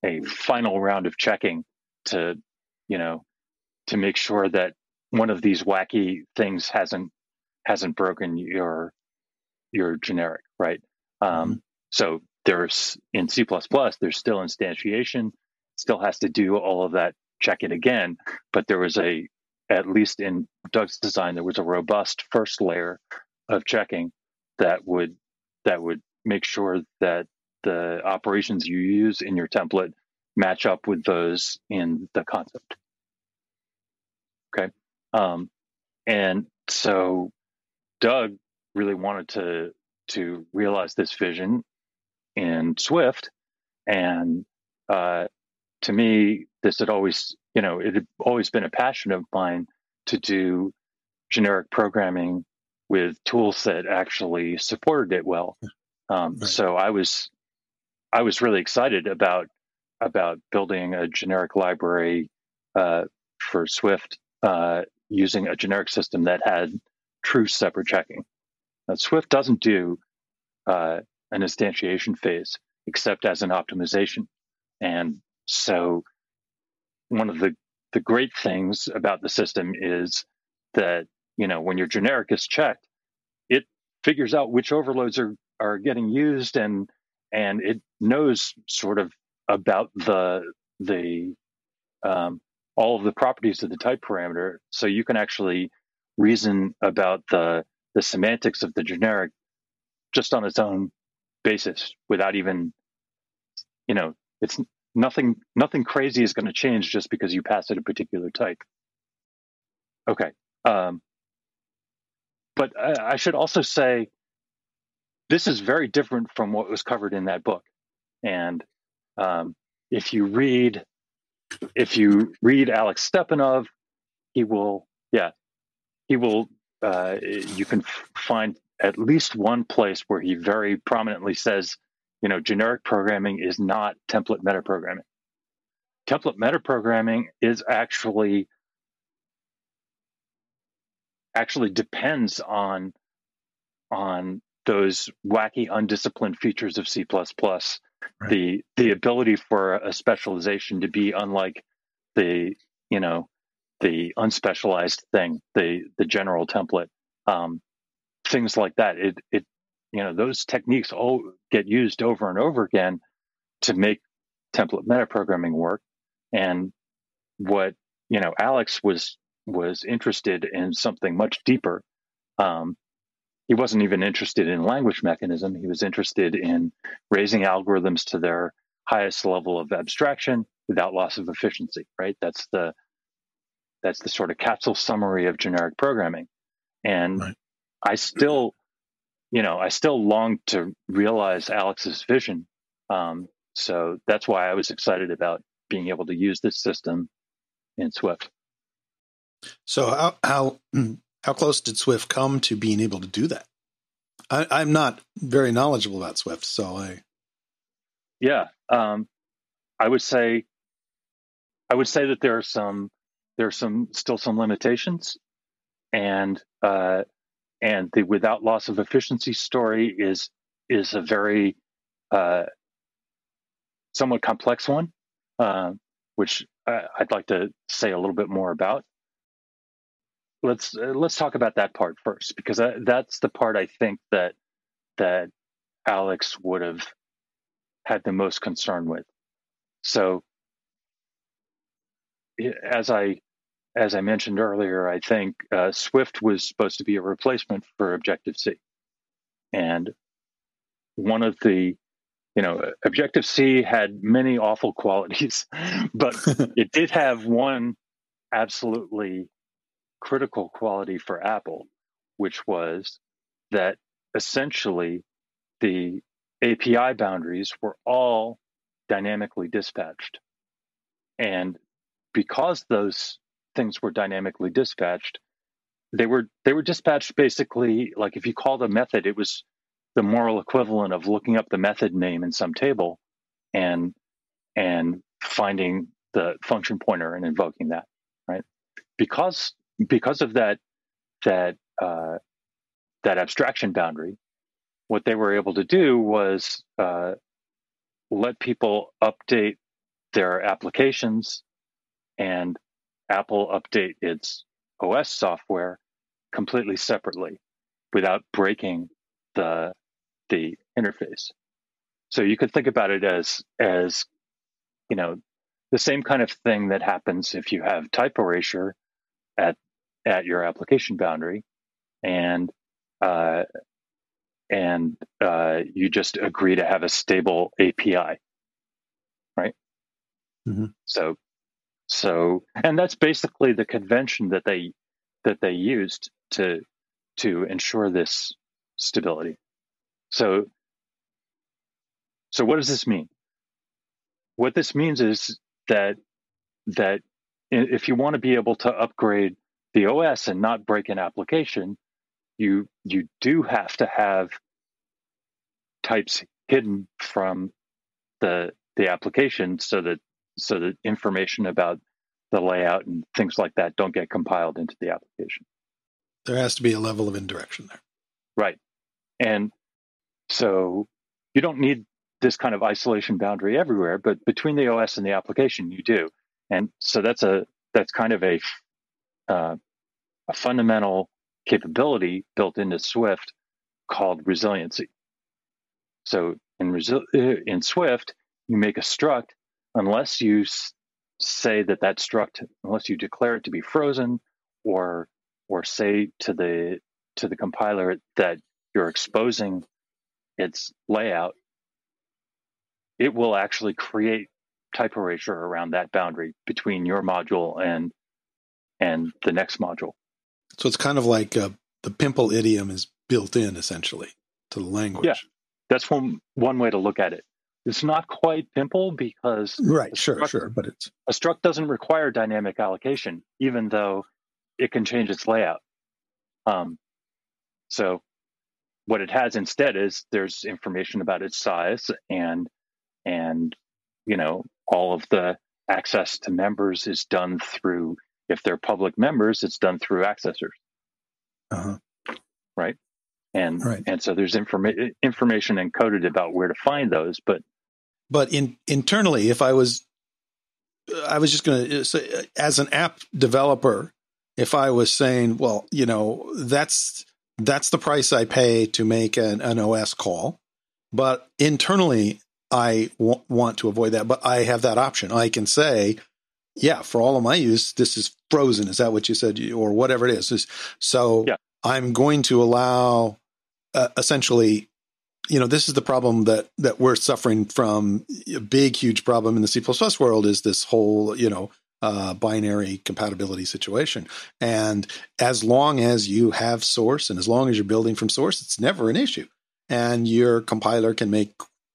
[0.06, 1.64] a final round of checking
[2.06, 2.36] to,
[2.88, 3.24] you know,
[3.88, 4.74] to make sure that
[5.10, 7.12] one of these wacky things hasn't
[7.66, 8.92] hasn't broken your
[9.72, 10.82] your generic, right?
[11.22, 11.54] Um, mm-hmm.
[11.90, 13.46] So there's in C++,
[14.02, 15.32] there's still instantiation,
[15.78, 18.18] still has to do all of that check it again,
[18.52, 19.28] but there was a
[19.70, 23.00] at least in Doug's design, there was a robust first layer
[23.50, 24.12] of checking
[24.60, 25.16] that would
[25.66, 27.28] that would make sure that
[27.64, 29.94] the operations you use in your template
[30.36, 32.76] match up with those in the concept.
[34.56, 34.72] Okay.
[35.14, 35.50] Um,
[36.06, 37.32] and so
[38.02, 38.36] Doug
[38.76, 39.72] really wanted to
[40.10, 41.64] to realize this vision
[42.36, 43.30] in Swift.
[43.88, 44.46] And
[44.90, 45.26] uh,
[45.84, 49.68] to me, this had always, you know, it had always been a passion of mine
[50.08, 50.72] to do
[51.30, 52.46] generic programming
[52.90, 55.58] with tools that actually supported it well.
[56.10, 56.50] Um, right.
[56.50, 57.30] So I was,
[58.12, 59.48] I was really excited about
[60.02, 62.30] about building a generic library
[62.76, 63.04] uh,
[63.40, 66.74] for Swift uh, using a generic system that had
[67.24, 68.24] true separate checking.
[68.88, 69.98] Now, Swift doesn't do
[70.68, 71.00] uh,
[71.32, 74.28] an instantiation phase except as an optimization,
[74.82, 76.04] and so
[77.10, 77.56] one of the
[77.94, 80.26] the great things about the system is
[80.76, 81.06] that
[81.38, 82.88] you know when your generic is checked
[83.50, 83.66] it
[84.04, 86.90] figures out which overloads are are getting used and
[87.34, 89.12] and it knows sort of
[89.50, 90.44] about the
[90.80, 91.34] the
[92.04, 92.42] um,
[92.76, 94.58] all of the properties of the type parameter.
[94.70, 95.72] So you can actually
[96.18, 97.64] reason about the
[97.96, 99.32] the semantics of the generic
[100.14, 100.92] just on its own
[101.44, 102.74] basis without even
[103.88, 104.60] you know it's
[104.96, 108.60] nothing nothing crazy is going to change just because you pass it a particular type
[110.10, 110.32] okay
[110.66, 111.02] um,
[112.56, 114.10] but I, I should also say
[115.30, 117.64] this is very different from what was covered in that book.
[118.24, 118.64] And
[119.18, 119.56] um,
[119.92, 120.84] if you read
[121.76, 123.66] if you read Alex Stepanov,
[124.34, 125.32] he will yeah
[126.08, 126.50] he will
[126.82, 127.84] uh, you can
[128.16, 131.78] find at least one place where he very prominently says
[132.24, 135.04] you know generic programming is not template metaprogramming.
[136.08, 138.48] Template metaprogramming is actually
[141.36, 142.94] actually depends on
[143.92, 147.34] on those wacky undisciplined features of C++, right.
[148.30, 151.62] the the ability for a specialization to be unlike
[152.16, 152.56] the
[152.90, 153.28] you know
[153.82, 156.88] the unspecialized thing, the the general template,
[157.28, 157.62] um,
[158.26, 158.98] things like that.
[158.98, 159.46] It it
[159.94, 163.00] you know those techniques all get used over and over again
[163.62, 164.02] to make
[164.54, 165.82] template metaprogramming work.
[166.34, 166.74] And
[167.38, 167.76] what
[168.10, 171.84] you know Alex was was interested in something much deeper.
[172.38, 172.76] Um,
[173.48, 175.56] he wasn't even interested in language mechanism.
[175.56, 176.72] He was interested in
[177.12, 178.54] raising algorithms to their
[178.86, 181.86] highest level of abstraction without loss of efficiency.
[182.00, 182.18] Right?
[182.20, 182.74] That's the
[183.84, 186.28] that's the sort of capsule summary of generic programming.
[186.84, 187.36] And right.
[187.86, 188.56] I still,
[189.34, 192.46] you know, I still long to realize Alex's vision.
[192.92, 195.42] Um, so that's why I was excited about
[195.72, 197.10] being able to use this system
[197.80, 198.30] in Swift.
[199.66, 200.60] So how how
[201.24, 203.48] how close did Swift come to being able to do that?
[204.30, 207.02] I, am not very knowledgeable about Swift, so I.
[208.20, 209.08] Yeah, um,
[209.80, 210.46] I would say,
[211.72, 212.90] I would say that there are some
[213.40, 215.18] there are some still some limitations,
[215.92, 217.04] and uh,
[217.64, 220.30] and the without loss of efficiency story is
[220.70, 221.56] is a very
[222.12, 222.44] uh,
[223.94, 224.92] somewhat complex one,
[225.40, 225.72] uh,
[226.16, 228.84] which I, would like to say a little bit more about.
[230.44, 234.00] Let's uh, let's talk about that part first, because I, that's the part I think
[234.12, 234.34] that
[234.98, 235.30] that
[235.88, 236.86] Alex would have
[237.86, 239.06] had the most concern with.
[239.84, 240.22] So,
[242.70, 243.22] as I
[243.76, 247.94] as I mentioned earlier, I think uh, Swift was supposed to be a replacement for
[247.94, 248.54] Objective C,
[249.52, 249.90] and
[250.96, 251.76] one of the
[252.36, 255.46] you know Objective C had many awful qualities,
[255.94, 256.16] but
[256.56, 257.76] it did have one
[258.34, 259.28] absolutely
[260.02, 261.68] critical quality for Apple,
[262.18, 263.00] which was
[263.52, 263.78] that
[264.16, 265.04] essentially
[265.62, 266.02] the
[266.44, 268.38] API boundaries were all
[268.90, 270.20] dynamically dispatched.
[271.18, 271.58] And
[272.14, 273.18] because those
[273.56, 275.20] things were dynamically dispatched,
[275.98, 279.44] they were they were dispatched basically like if you called a method, it was
[279.96, 283.00] the moral equivalent of looking up the method name in some table
[283.54, 283.94] and
[284.56, 287.86] and finding the function pointer and invoking that,
[288.28, 288.44] right?
[288.98, 289.54] Because
[289.88, 290.60] because of that
[291.26, 292.18] that uh,
[293.04, 294.18] that abstraction boundary,
[294.88, 297.14] what they were able to do was uh,
[298.12, 299.58] let people update
[300.14, 301.44] their applications
[302.18, 302.58] and
[303.10, 304.46] Apple update its
[304.80, 305.80] OS software
[306.34, 307.40] completely separately
[307.94, 308.90] without breaking
[309.36, 309.74] the
[310.30, 311.32] the interface.
[312.10, 314.06] So you could think about it as as
[314.90, 315.18] you know
[315.72, 318.76] the same kind of thing that happens if you have type erasure
[319.38, 319.56] at
[320.06, 321.44] at your application boundary,
[322.04, 322.52] and
[323.02, 323.44] uh,
[324.50, 328.20] and uh, you just agree to have a stable API,
[329.36, 329.56] right?
[330.48, 330.66] Mm-hmm.
[330.86, 331.16] So,
[331.88, 334.74] so, and that's basically the convention that they
[335.26, 336.62] that they used to
[337.18, 338.34] to ensure this
[338.78, 339.38] stability.
[340.10, 340.46] So,
[342.32, 343.10] so what does this mean?
[344.36, 345.98] What this means is that
[346.68, 347.02] that
[347.52, 349.36] if you want to be able to upgrade
[349.74, 351.78] the OS and not break an application,
[352.38, 354.30] you you do have to have
[355.84, 357.52] types hidden from
[358.22, 360.00] the the application so that
[360.38, 361.80] so that information about
[362.32, 365.46] the layout and things like that don't get compiled into the application.
[366.26, 367.82] There has to be a level of indirection there.
[368.36, 368.58] Right.
[369.20, 369.52] And
[370.30, 370.88] so
[371.34, 371.86] you don't need
[372.22, 376.10] this kind of isolation boundary everywhere, but between the OS and the application, you do.
[376.50, 378.40] And so that's a that's kind of a
[379.28, 379.56] uh,
[380.30, 381.10] a fundamental
[381.46, 383.34] capability built into Swift
[383.92, 384.90] called resiliency.
[386.06, 388.14] So in, resi- in Swift,
[388.48, 389.30] you make a struct
[389.76, 390.46] unless you
[391.20, 394.20] say that that struct, unless you declare it to be frozen,
[394.64, 395.08] or
[395.48, 396.80] or say to the
[397.18, 398.40] to the compiler that
[398.74, 399.64] you're exposing
[400.38, 401.36] its layout,
[403.00, 404.30] it will actually create
[404.76, 407.92] type erasure around that boundary between your module and
[408.80, 409.92] and the next module.
[410.58, 411.50] So it's kind of like uh,
[411.84, 414.10] the pImpl idiom is built in essentially
[414.52, 415.06] to the language.
[415.06, 415.16] Yeah,
[415.70, 417.24] that's one one way to look at it.
[417.66, 422.12] It's not quite pImpl because right, sure, struct, sure, but it's a struct doesn't require
[422.12, 424.06] dynamic allocation, even though
[424.58, 425.62] it can change its layout.
[426.46, 426.78] Um,
[427.70, 428.02] so
[428.86, 432.48] what it has instead is there's information about its size and
[433.06, 433.56] and
[434.06, 435.38] you know all of the
[435.70, 437.96] access to members is done through
[438.30, 440.56] if they're public members, it's done through accessors.
[441.52, 441.78] Uh-huh.
[442.56, 442.76] Right.
[443.34, 443.84] And right.
[443.88, 447.42] and so there's informa- information encoded about where to find those, but
[448.10, 449.86] but in internally, if I was,
[451.08, 453.92] I was just going to say, as an app developer,
[454.38, 457.06] if I was saying, well, you know, that's
[457.38, 460.40] that's the price I pay to make an, an OS call,
[460.92, 462.20] but internally,
[462.52, 464.08] I w- want to avoid that.
[464.08, 465.12] But I have that option.
[465.12, 465.98] I can say,
[466.56, 468.68] yeah, for all of my use, this is frozen.
[468.68, 470.48] Is that what you said, or whatever it is?
[470.80, 471.38] So yeah.
[471.64, 473.18] I'm going to allow
[473.74, 474.70] uh, essentially.
[475.30, 478.06] You know, this is the problem that that we're suffering from.
[478.36, 479.62] A big, huge problem in the C++
[480.00, 481.50] world is this whole, you know,
[481.82, 484.08] uh, binary compatibility situation.
[484.40, 484.88] And
[485.20, 488.60] as long as you have source and as long as you're building from source, it's
[488.60, 489.28] never an issue.
[489.70, 491.34] And your compiler can make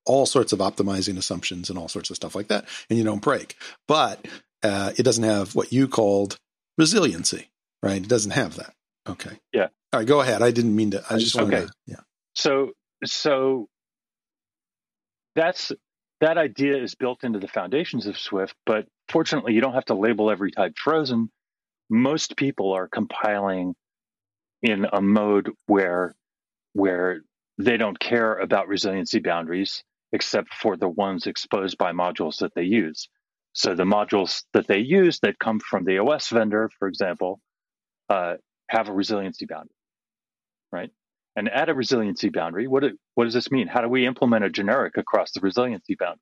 [0.09, 3.23] all sorts of optimizing assumptions and all sorts of stuff like that, and you don't
[3.23, 3.57] break.
[3.87, 4.27] But
[4.63, 6.37] uh, it doesn't have what you called
[6.79, 7.51] resiliency,
[7.83, 8.03] right?
[8.03, 8.73] It doesn't have that.
[9.09, 9.39] Okay.
[9.53, 9.69] Yeah.
[9.93, 10.43] All right, go ahead.
[10.43, 11.05] I didn't mean to.
[11.09, 11.67] I just wanted okay.
[11.67, 11.73] to.
[11.87, 12.01] Yeah.
[12.35, 12.73] So,
[13.05, 13.69] so
[15.35, 15.73] that's
[16.21, 19.95] that idea is built into the foundations of Swift, but fortunately, you don't have to
[19.95, 21.31] label every type frozen.
[21.91, 23.75] Most people are compiling
[24.63, 26.15] in a mode where
[26.73, 27.23] where
[27.59, 29.83] they don't care about resiliency boundaries
[30.13, 33.09] except for the ones exposed by modules that they use.
[33.53, 37.41] So the modules that they use that come from the OS vendor, for example,
[38.09, 38.35] uh,
[38.71, 39.75] have a resiliency boundary,
[40.73, 40.91] right?
[41.39, 43.69] And at a resiliency boundary, what, do, what does this mean?
[43.69, 46.19] How do we implement a generic across the resiliency boundary?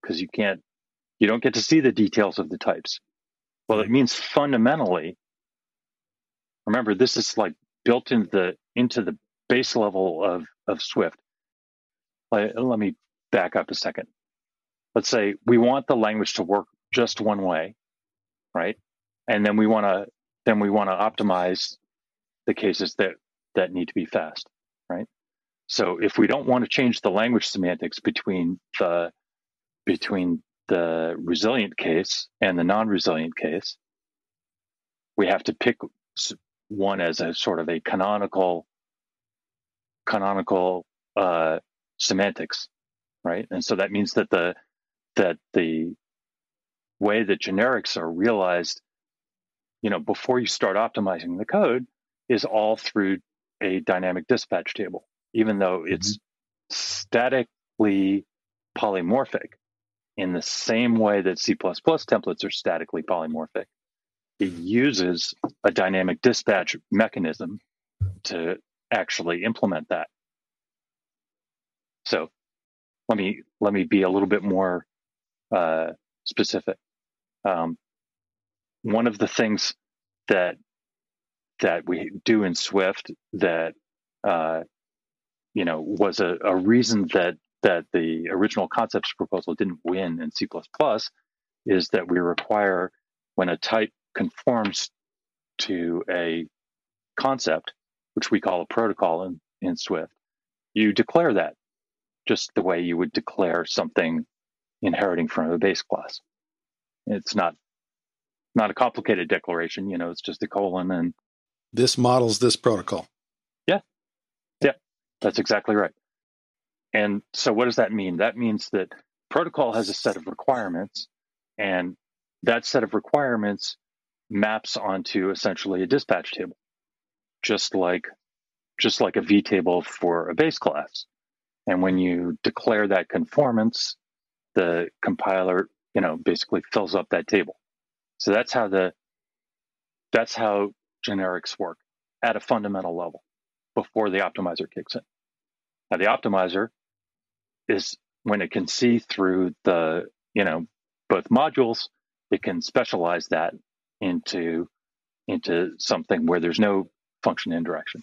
[0.00, 0.60] Because you can't,
[1.18, 3.00] you don't get to see the details of the types.
[3.68, 5.16] Well, it means fundamentally,
[6.68, 11.18] remember, this is like built into the, into the base level of, of Swift.
[12.30, 12.94] Let, let me
[13.32, 14.06] back up a second.
[14.94, 17.74] Let's say we want the language to work just one way,
[18.54, 18.76] right?
[19.26, 20.06] And then we want to
[20.46, 21.76] then we want to optimize
[22.46, 23.14] the cases that
[23.54, 24.48] that need to be fast,
[24.88, 25.06] right?
[25.66, 29.10] So if we don't want to change the language semantics between the
[29.86, 33.76] between the resilient case and the non-resilient case,
[35.16, 35.76] we have to pick
[36.68, 38.66] one as a sort of a canonical
[40.06, 40.84] canonical
[41.16, 41.58] uh,
[41.98, 42.68] semantics,
[43.22, 43.46] right?
[43.50, 44.54] And so that means that the
[45.16, 45.94] that the
[46.98, 48.80] way that generics are realized,
[49.82, 51.86] you know, before you start optimizing the code,
[52.28, 53.18] is all through
[53.64, 56.74] a dynamic dispatch table, even though it's mm-hmm.
[56.74, 58.24] statically
[58.78, 59.54] polymorphic
[60.16, 63.64] in the same way that C++ templates are statically polymorphic.
[64.38, 65.34] It uses
[65.64, 67.58] a dynamic dispatch mechanism
[68.24, 68.56] to
[68.92, 70.08] actually implement that.
[72.04, 72.28] So
[73.08, 74.86] let me let me be a little bit more
[75.54, 75.92] uh,
[76.24, 76.76] specific.
[77.44, 77.76] Um,
[78.82, 79.74] one of the things
[80.28, 80.56] that
[81.60, 83.74] that we do in Swift that
[84.26, 84.62] uh,
[85.54, 90.30] you know was a, a reason that that the original concepts proposal didn't win in
[90.30, 90.46] C++
[91.66, 92.92] is that we require
[93.36, 94.90] when a type conforms
[95.58, 96.46] to a
[97.18, 97.72] concept,
[98.14, 100.12] which we call a protocol in, in Swift,
[100.74, 101.54] you declare that
[102.28, 104.26] just the way you would declare something
[104.82, 106.20] inheriting from a base class.
[107.06, 107.54] It's not
[108.54, 111.14] not a complicated declaration, you know, it's just a colon and
[111.74, 113.06] this models this protocol.
[113.66, 113.80] Yeah.
[114.62, 114.72] Yeah.
[115.20, 115.92] That's exactly right.
[116.94, 118.18] And so what does that mean?
[118.18, 118.88] That means that
[119.30, 121.08] protocol has a set of requirements
[121.58, 121.96] and
[122.44, 123.76] that set of requirements
[124.30, 126.56] maps onto essentially a dispatch table.
[127.42, 128.06] Just like
[128.80, 131.06] just like a V table for a base class.
[131.66, 133.96] And when you declare that conformance,
[134.54, 137.56] the compiler, you know, basically fills up that table.
[138.18, 138.92] So that's how the
[140.12, 140.70] that's how
[141.06, 141.78] generics work
[142.22, 143.22] at a fundamental level
[143.74, 145.02] before the optimizer kicks in.
[145.90, 146.68] Now the optimizer
[147.68, 150.66] is when it can see through the, you know,
[151.08, 151.88] both modules,
[152.30, 153.54] it can specialize that
[154.00, 154.68] into
[155.28, 156.88] into something where there's no
[157.22, 158.02] function indirection,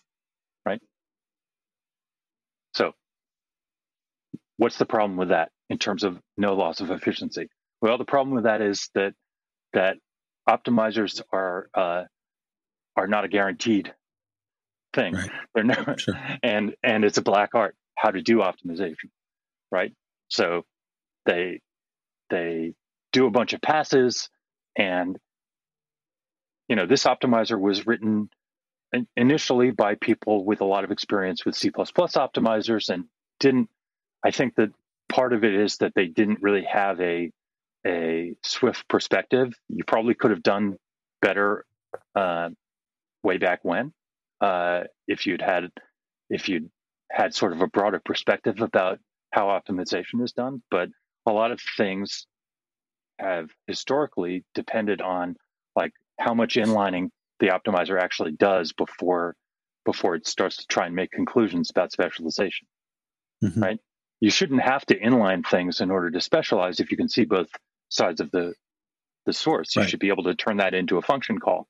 [0.65, 0.81] right?
[2.73, 2.93] So
[4.57, 7.49] what's the problem with that in terms of no loss of efficiency?
[7.81, 9.13] Well, the problem with that is that
[9.73, 9.97] that
[10.49, 12.03] optimizers are uh,
[12.95, 13.93] are not a guaranteed
[14.93, 15.13] thing.
[15.13, 15.29] Right.
[15.55, 16.19] They're not, sure.
[16.43, 19.09] and and it's a black art how to do optimization,
[19.71, 19.93] right?
[20.29, 20.65] So
[21.25, 21.61] they
[22.29, 22.73] they
[23.11, 24.29] do a bunch of passes,
[24.77, 25.17] and
[26.67, 28.29] you know this optimizer was written
[29.15, 33.05] initially by people with a lot of experience with C++ optimizers and
[33.39, 33.69] didn't
[34.23, 34.69] I think that
[35.07, 37.31] part of it is that they didn't really have a
[37.85, 39.53] a Swift perspective.
[39.67, 40.77] You probably could have done
[41.21, 41.65] better
[42.15, 42.49] uh,
[43.23, 43.93] way back when
[44.39, 45.69] uh, if you'd had
[46.29, 46.69] if you'd
[47.11, 48.99] had sort of a broader perspective about
[49.31, 50.61] how optimization is done.
[50.71, 50.89] But
[51.25, 52.25] a lot of things
[53.19, 55.35] have historically depended on
[55.75, 57.09] like how much inlining
[57.39, 59.35] the optimizer actually does before
[59.85, 62.67] before it starts to try and make conclusions about specialization.
[63.43, 63.63] Mm-hmm.
[63.63, 63.79] Right?
[64.21, 67.49] you shouldn't have to inline things in order to specialize if you can see both
[67.89, 68.53] sides of the
[69.25, 69.75] the source.
[69.75, 69.89] You right.
[69.89, 71.67] should be able to turn that into a function call,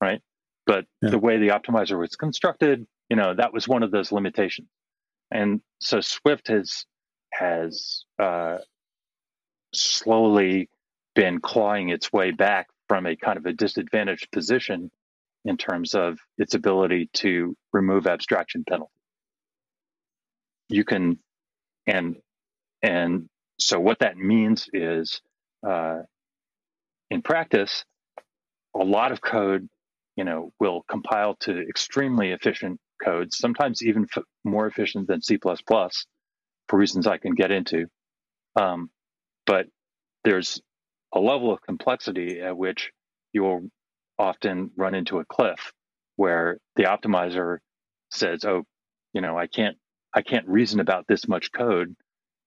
[0.00, 0.20] right?
[0.66, 1.10] But yeah.
[1.10, 4.68] the way the optimizer was constructed, you know, that was one of those limitations.
[5.30, 6.86] And so Swift has
[7.32, 8.58] has uh,
[9.74, 10.68] slowly
[11.14, 14.90] been clawing its way back from a kind of a disadvantaged position
[15.44, 18.92] in terms of its ability to remove abstraction penalty.
[20.68, 21.18] You can
[21.86, 22.16] and
[22.82, 25.20] and so what that means is
[25.66, 26.02] uh,
[27.10, 27.84] in practice
[28.74, 29.68] a lot of code
[30.16, 35.38] you know will compile to extremely efficient codes sometimes even f- more efficient than c++
[36.68, 37.86] for reasons i can get into
[38.60, 38.90] um,
[39.46, 39.66] but
[40.24, 40.60] there's
[41.14, 42.92] a level of complexity at which
[43.32, 43.62] you will
[44.18, 45.72] often run into a cliff
[46.16, 47.58] where the optimizer
[48.12, 48.64] says oh
[49.14, 49.76] you know i can't
[50.14, 51.94] I can't reason about this much code.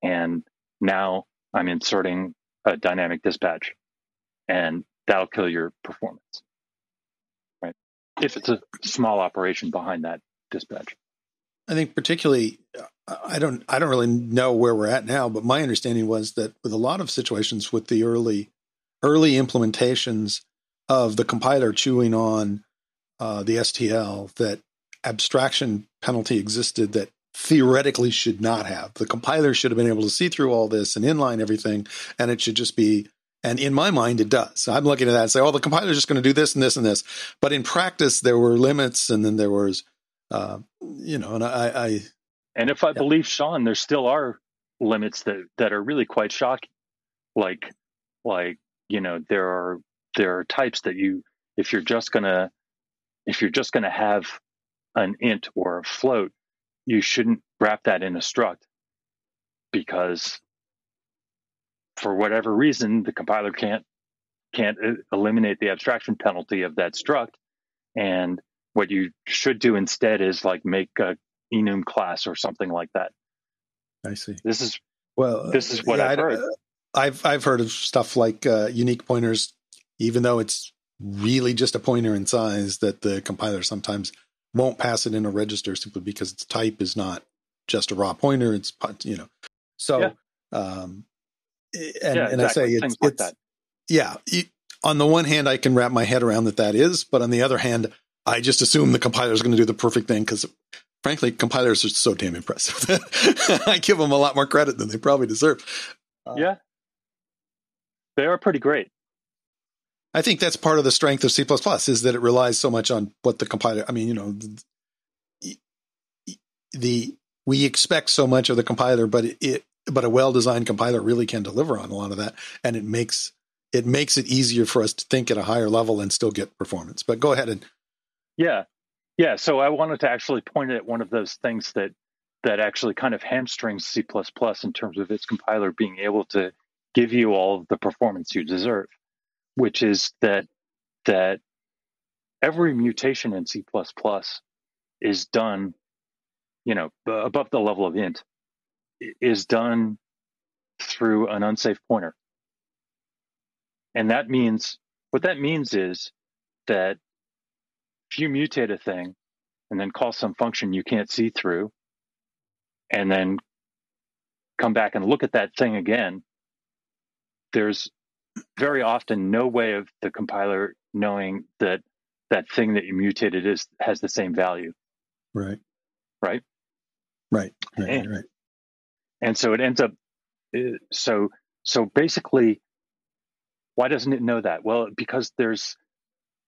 [0.04, 0.44] And
[0.82, 2.34] now I'm inserting
[2.66, 3.74] a dynamic dispatch
[4.50, 6.44] and that'll kill your performance.
[8.22, 10.96] If it's a small operation behind that dispatch.
[11.68, 12.60] I think particularly
[13.08, 16.54] I don't I don't really know where we're at now, but my understanding was that
[16.64, 18.50] with a lot of situations with the early
[19.04, 20.42] early implementations
[20.90, 22.64] of the compiler chewing on
[23.20, 24.60] uh, the STL, that
[25.04, 28.94] abstraction penalty existed that theoretically should not have.
[28.96, 31.88] The compiler should have been able to see through all this and inline everything,
[32.18, 33.08] and it should just be.
[33.48, 34.68] And in my mind, it does.
[34.68, 36.54] I'm looking at that and say, "Oh, the compiler is just going to do this
[36.54, 37.04] and this and this."
[37.42, 39.84] But in practice, there were limits, and then there was,
[40.32, 42.00] uh, you know, and I, I
[42.56, 42.94] and if I yeah.
[42.94, 44.40] believe Sean, there still are
[44.80, 46.70] limits that that are really quite shocking.
[47.36, 47.72] Like
[48.26, 48.58] like,
[48.90, 49.80] you know, there are
[50.18, 51.24] there are types that you
[51.56, 52.52] if you're just gonna
[53.26, 54.28] if you're just gonna have
[54.96, 56.34] an int or a float,
[56.86, 58.64] you shouldn't wrap that in a struct
[59.72, 60.40] because
[61.98, 63.84] for whatever reason the compiler can't
[64.54, 67.34] can't uh, eliminate the abstraction penalty of that struct
[67.96, 68.40] and
[68.74, 71.18] what you should do instead is like make a
[71.52, 73.12] enum class or something like that.
[74.06, 74.36] I see.
[74.44, 74.80] This is
[75.16, 75.52] well.
[75.52, 76.40] This is what yeah, I've heard.
[76.94, 79.54] I've I've heard of stuff like uh, unique pointers,
[80.00, 84.12] even though it's really just a pointer in size, that the compiler sometimes
[84.54, 87.24] won't pass it in a register simply because its type is not
[87.68, 88.54] just a raw pointer.
[88.54, 88.74] It's
[89.04, 89.28] you know,
[89.78, 90.12] so yeah.
[90.52, 91.06] um,
[91.74, 93.34] and, yeah, and I say it's, like it's
[93.90, 94.16] yeah.
[94.84, 97.30] on the one hand, I can wrap my head around that that is, but on
[97.30, 97.92] the other hand,
[98.26, 100.46] I just assume the compiler is going to do the perfect thing because
[101.04, 103.00] frankly, compilers are so damn impressive.
[103.68, 105.96] I give them a lot more credit than they probably deserve.
[106.26, 106.56] Uh, yeah,
[108.18, 108.90] they are pretty great.
[110.14, 112.90] I think that's part of the strength of C++ is that it relies so much
[112.90, 113.86] on what the compiler.
[113.88, 115.58] I mean, you know, the,
[116.72, 117.16] the
[117.46, 121.26] we expect so much of the compiler, but it, it but a well-designed compiler really
[121.26, 123.32] can deliver on a lot of that, and it makes
[123.74, 126.58] it makes it easier for us to think at a higher level and still get
[126.58, 127.04] performance.
[127.04, 127.66] But go ahead and
[128.38, 128.64] yeah,
[129.18, 131.92] yeah, so I wanted to actually point at one of those things that
[132.44, 134.06] that actually kind of hamstrings C++
[134.64, 136.52] in terms of its compiler being able to
[136.94, 138.88] give you all of the performance you deserve,
[139.56, 140.46] which is that
[141.06, 141.40] that
[142.42, 143.66] every mutation in C++
[145.02, 145.74] is done,
[146.64, 148.24] you know, above the level of int,
[149.22, 149.98] is done
[150.82, 152.16] through an unsafe pointer.
[153.96, 154.78] And that means
[155.12, 156.12] what that means is
[156.68, 156.98] that
[158.12, 159.16] if you mutate a thing
[159.72, 161.72] and then call some function you can't see through,
[162.92, 163.38] and then
[164.58, 166.24] come back and look at that thing again,
[167.54, 167.90] there's
[168.58, 171.82] very often no way of the compiler knowing that
[172.30, 174.72] that thing that you mutated is has the same value.
[175.34, 175.60] Right.
[176.22, 176.42] Right.
[177.32, 177.54] Right.
[177.78, 177.90] Right.
[177.90, 178.24] And, right.
[179.22, 179.92] And so it ends up.
[180.56, 181.30] Uh, so
[181.64, 182.62] so basically,
[183.76, 184.64] why doesn't it know that?
[184.64, 185.76] Well, because there's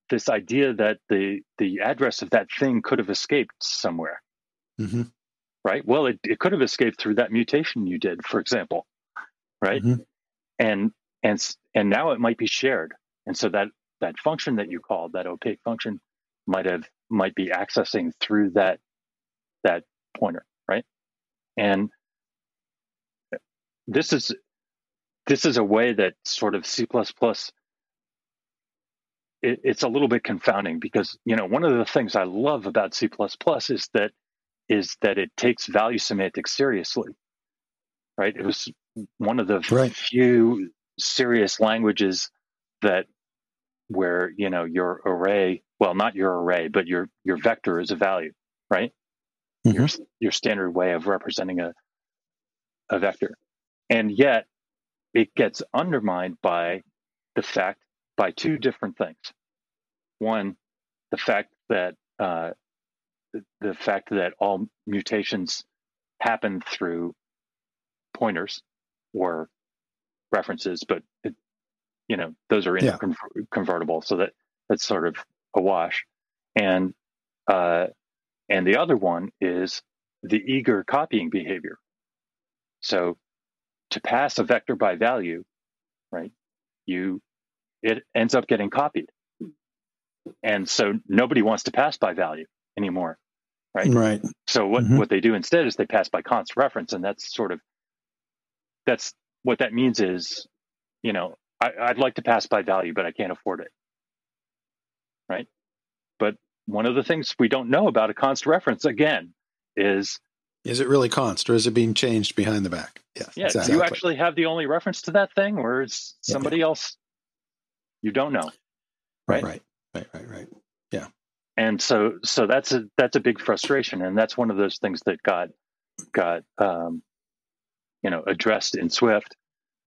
[0.10, 4.22] this idea that the the address of that thing could have escaped somewhere.
[4.80, 5.04] Mm-hmm.
[5.64, 5.86] Right.
[5.86, 8.86] Well, it, it could have escaped through that mutation you did, for example.
[9.62, 9.84] Right.
[9.84, 10.02] Mm-hmm.
[10.58, 10.92] And
[11.24, 12.94] and and now it might be shared.
[13.26, 13.68] And so that
[14.02, 16.00] that function that you called, that opaque function,
[16.48, 18.80] might have might be accessing through that
[19.64, 19.84] that
[20.18, 20.86] pointer, right?
[21.58, 21.90] And
[23.90, 24.32] this is
[25.28, 26.86] this is a way that sort of C
[29.42, 32.66] it, it's a little bit confounding because you know one of the things I love
[32.66, 33.10] about C++
[33.70, 34.12] is that
[34.68, 37.12] is that it takes value semantics seriously.
[38.18, 38.36] Right?
[38.36, 38.68] It was
[39.18, 39.94] one of the right.
[39.94, 42.30] few serious languages
[42.82, 43.06] that
[43.88, 47.96] where you know your array, well, not your array, but your your vector is a
[47.96, 48.34] value,
[48.70, 48.92] right?
[49.66, 49.78] Mm-hmm.
[49.78, 49.88] Your
[50.20, 51.74] your standard way of representing a
[52.92, 53.36] a vector,
[53.90, 54.46] and yet
[55.14, 56.82] it gets undermined by
[57.36, 57.82] the fact
[58.18, 59.18] by two different things.
[60.20, 60.56] One,
[61.12, 62.52] the fact that uh,
[63.62, 65.64] the fact that all mutations
[66.20, 67.14] happen through
[68.14, 68.62] pointers
[69.14, 69.50] or
[70.32, 71.34] references, but it,
[72.08, 72.98] you know those are yeah.
[73.52, 74.34] convertible, so that
[74.68, 75.16] that's sort of
[75.56, 76.06] a wash.
[76.56, 76.94] And
[77.48, 77.88] uh,
[78.50, 79.82] and the other one is
[80.24, 81.78] the eager copying behavior.
[82.82, 83.18] So
[83.92, 85.44] to pass a vector by value,
[86.12, 86.32] right?
[86.86, 87.22] You
[87.82, 89.10] it ends up getting copied.
[90.44, 92.46] And so nobody wants to pass by value
[92.78, 93.18] anymore.
[93.74, 93.94] Right.
[93.94, 94.22] Right.
[94.48, 94.98] So what, mm-hmm.
[94.98, 96.94] what they do instead is they pass by const reference.
[96.94, 97.60] And that's sort of,
[98.86, 99.14] that's
[99.44, 100.48] what that means is,
[101.04, 103.70] you know, I, I'd like to pass by value, but I can't afford it.
[105.30, 105.48] Right.
[106.18, 106.36] But
[106.66, 109.34] one of the things we don't know about a const reference again
[109.78, 110.20] is
[110.66, 113.02] Is it really const or is it being changed behind the back?
[113.16, 113.46] Yes, yeah.
[113.46, 113.72] Exactly.
[113.72, 116.66] Do you actually have the only reference to that thing, or is somebody yeah.
[116.66, 116.98] else
[118.02, 118.52] you don't know?
[119.28, 119.62] Right, right,
[119.94, 120.48] right, right, right.
[120.92, 121.08] Yeah.
[121.58, 125.02] And so, so that's a that's a big frustration, and that's one of those things
[125.06, 125.50] that got
[126.14, 127.02] got um,
[128.02, 129.36] you know addressed in Swift.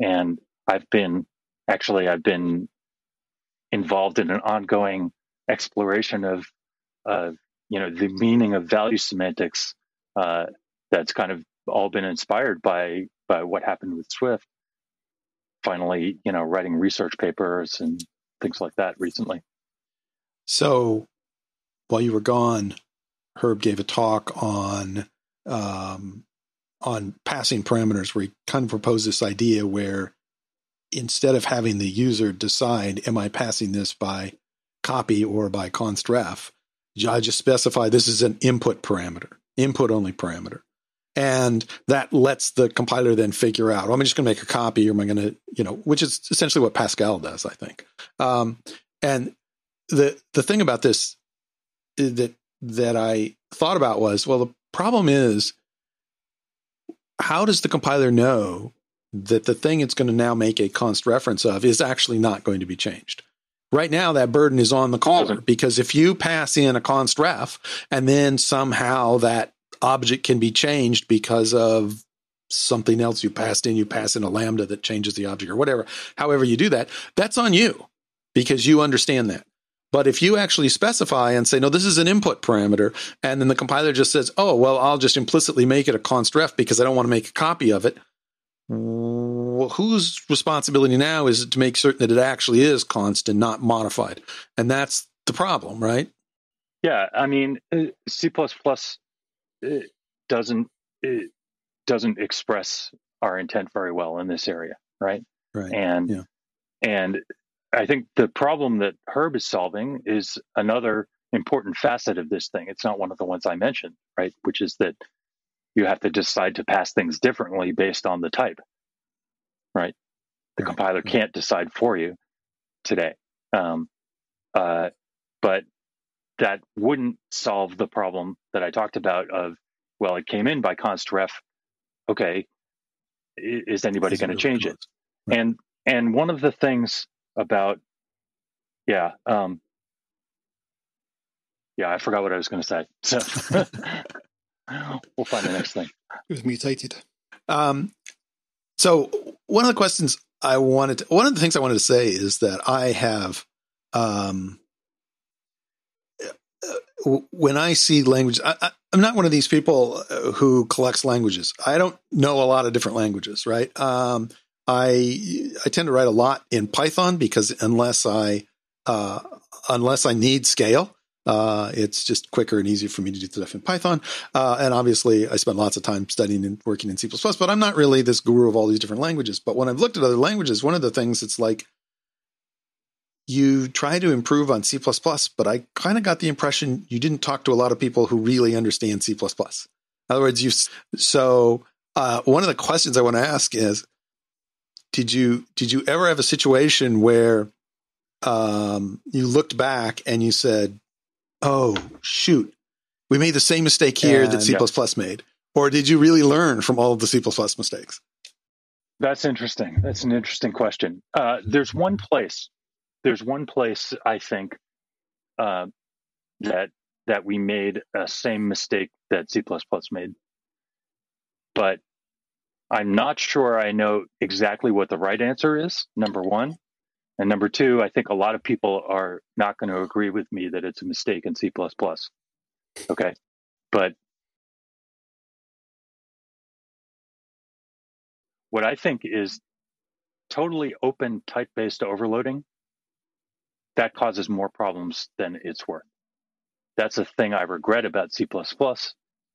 [0.01, 1.27] And I've been
[1.69, 2.69] actually I've been
[3.71, 5.13] involved in an ongoing
[5.49, 6.47] exploration of
[7.09, 7.31] uh,
[7.69, 9.75] you know the meaning of value semantics
[10.17, 10.47] uh,
[10.93, 14.47] that's kind of all been inspired by by what happened with Swift.
[15.65, 18.01] Finally, you know, writing research papers and
[18.41, 19.41] things like that recently.
[20.45, 21.07] So,
[21.89, 22.75] while you were gone,
[23.39, 25.09] Herb gave a talk on
[25.47, 26.25] um,
[26.81, 30.15] on passing parameters, where he kind of proposed this idea where
[30.91, 34.35] instead of having the user decide, am I passing this by
[34.83, 36.53] copy or by const ref,
[37.09, 40.61] I just specify this is an input parameter, input only parameter.
[41.15, 44.43] And that lets the compiler then figure out, well, am I just going to make
[44.43, 47.45] a copy or am I going to, you know, which is essentially what Pascal does,
[47.45, 47.87] I think.
[48.19, 48.59] Um,
[49.03, 49.35] and
[49.89, 51.17] the the thing about this
[51.97, 55.53] that that I thought about was, well, the problem is,
[57.21, 58.73] how does the compiler know
[59.13, 62.45] that the thing it's going to now make a const reference of is actually not
[62.45, 63.23] going to be changed?
[63.71, 67.19] Right now, that burden is on the caller because if you pass in a const
[67.19, 67.59] ref
[67.91, 72.03] and then somehow that object can be changed because of
[72.51, 75.57] something else you passed in, you pass in a lambda that changes the object or
[75.57, 77.87] whatever, however you do that, that's on you
[78.35, 79.47] because you understand that.
[79.91, 83.49] But if you actually specify and say, no, this is an input parameter, and then
[83.49, 86.81] the compiler just says, oh, well, I'll just implicitly make it a const ref because
[86.81, 87.99] I don't want to make a copy of it,
[88.69, 94.23] well, whose responsibility now is to make certain that it actually is constant, not modified?
[94.57, 96.11] And that's the problem, right?
[96.83, 98.31] Yeah, I mean, uh, C++
[99.65, 99.81] uh,
[100.29, 100.69] doesn't
[101.03, 101.31] it
[101.87, 102.91] doesn't express
[103.21, 105.23] our intent very well in this area, right?
[105.55, 105.73] Right.
[105.73, 106.23] And yeah.
[106.83, 107.19] and
[107.73, 112.67] I think the problem that Herb is solving is another important facet of this thing.
[112.69, 114.35] It's not one of the ones I mentioned, right?
[114.43, 114.95] Which is that
[115.75, 118.59] you have to decide to pass things differently based on the type,
[119.75, 119.95] right?
[120.59, 120.69] The right.
[120.69, 122.15] compiler can't decide for you
[122.85, 123.15] today.
[123.55, 123.89] Um,
[124.55, 124.91] uh,
[125.41, 125.65] but
[126.39, 129.55] that wouldn't solve the problem that I talked about of,
[130.01, 131.41] well, it came in by const ref.
[132.09, 132.47] Okay,
[133.37, 134.77] is anybody going to change it?
[135.27, 135.39] Right.
[135.39, 135.57] And
[135.87, 137.07] and one of the things
[137.37, 137.81] about,
[138.87, 139.61] yeah, um,
[141.77, 142.87] yeah, I forgot what I was going to say.
[143.03, 143.19] So
[145.17, 145.89] we'll find the next thing.
[146.29, 146.97] It was mutated.
[147.49, 147.93] Um,
[148.79, 149.11] so
[149.47, 152.09] one of the questions I wanted, to, one of the things I wanted to say
[152.09, 153.45] is that I have,
[153.93, 154.61] um,
[157.05, 161.53] when I see language, I, am not one of these people uh, who collects languages.
[161.65, 163.79] I don't know a lot of different languages, right?
[163.79, 164.29] Um,
[164.67, 168.47] I I tend to write a lot in Python because unless I
[168.87, 169.21] uh,
[169.69, 170.95] unless I need scale,
[171.27, 174.01] uh, it's just quicker and easier for me to do stuff in Python.
[174.35, 177.59] Uh, and obviously, I spend lots of time studying and working in C++, but I'm
[177.59, 179.41] not really this guru of all these different languages.
[179.41, 181.65] But when I've looked at other languages, one of the things it's like
[183.27, 187.23] you try to improve on C++, but I kind of got the impression you didn't
[187.23, 189.13] talk to a lot of people who really understand C++.
[189.13, 190.51] In other words, you
[190.97, 191.65] so
[191.95, 193.87] uh, one of the questions I want to ask is,
[194.93, 197.49] did you did you ever have a situation where
[198.23, 200.79] um, you looked back and you said,
[201.41, 202.53] oh shoot,
[203.09, 204.57] we made the same mistake here and, that C++
[205.01, 205.23] made,
[205.55, 207.21] or did you really learn from all of the C++
[207.59, 208.01] mistakes?
[209.01, 209.81] That's interesting.
[209.83, 211.03] That's an interesting question.
[211.15, 212.49] Uh, there's one place.
[213.05, 214.57] There's one place I think
[215.39, 215.67] uh,
[216.41, 216.71] that
[217.07, 219.43] that we made a same mistake that C++
[219.91, 220.15] made,
[221.55, 221.81] but
[222.71, 225.87] I'm not sure I know exactly what the right answer is.
[225.97, 226.57] Number one,
[227.19, 230.27] and number two, I think a lot of people are not going to agree with
[230.33, 231.51] me that it's a mistake in C++.
[232.91, 233.15] Okay.
[233.71, 233.93] But
[238.51, 239.41] what I think is
[240.31, 242.45] totally open type based overloading
[243.77, 245.83] that causes more problems than it's worth.
[246.77, 248.27] That's a thing I regret about C++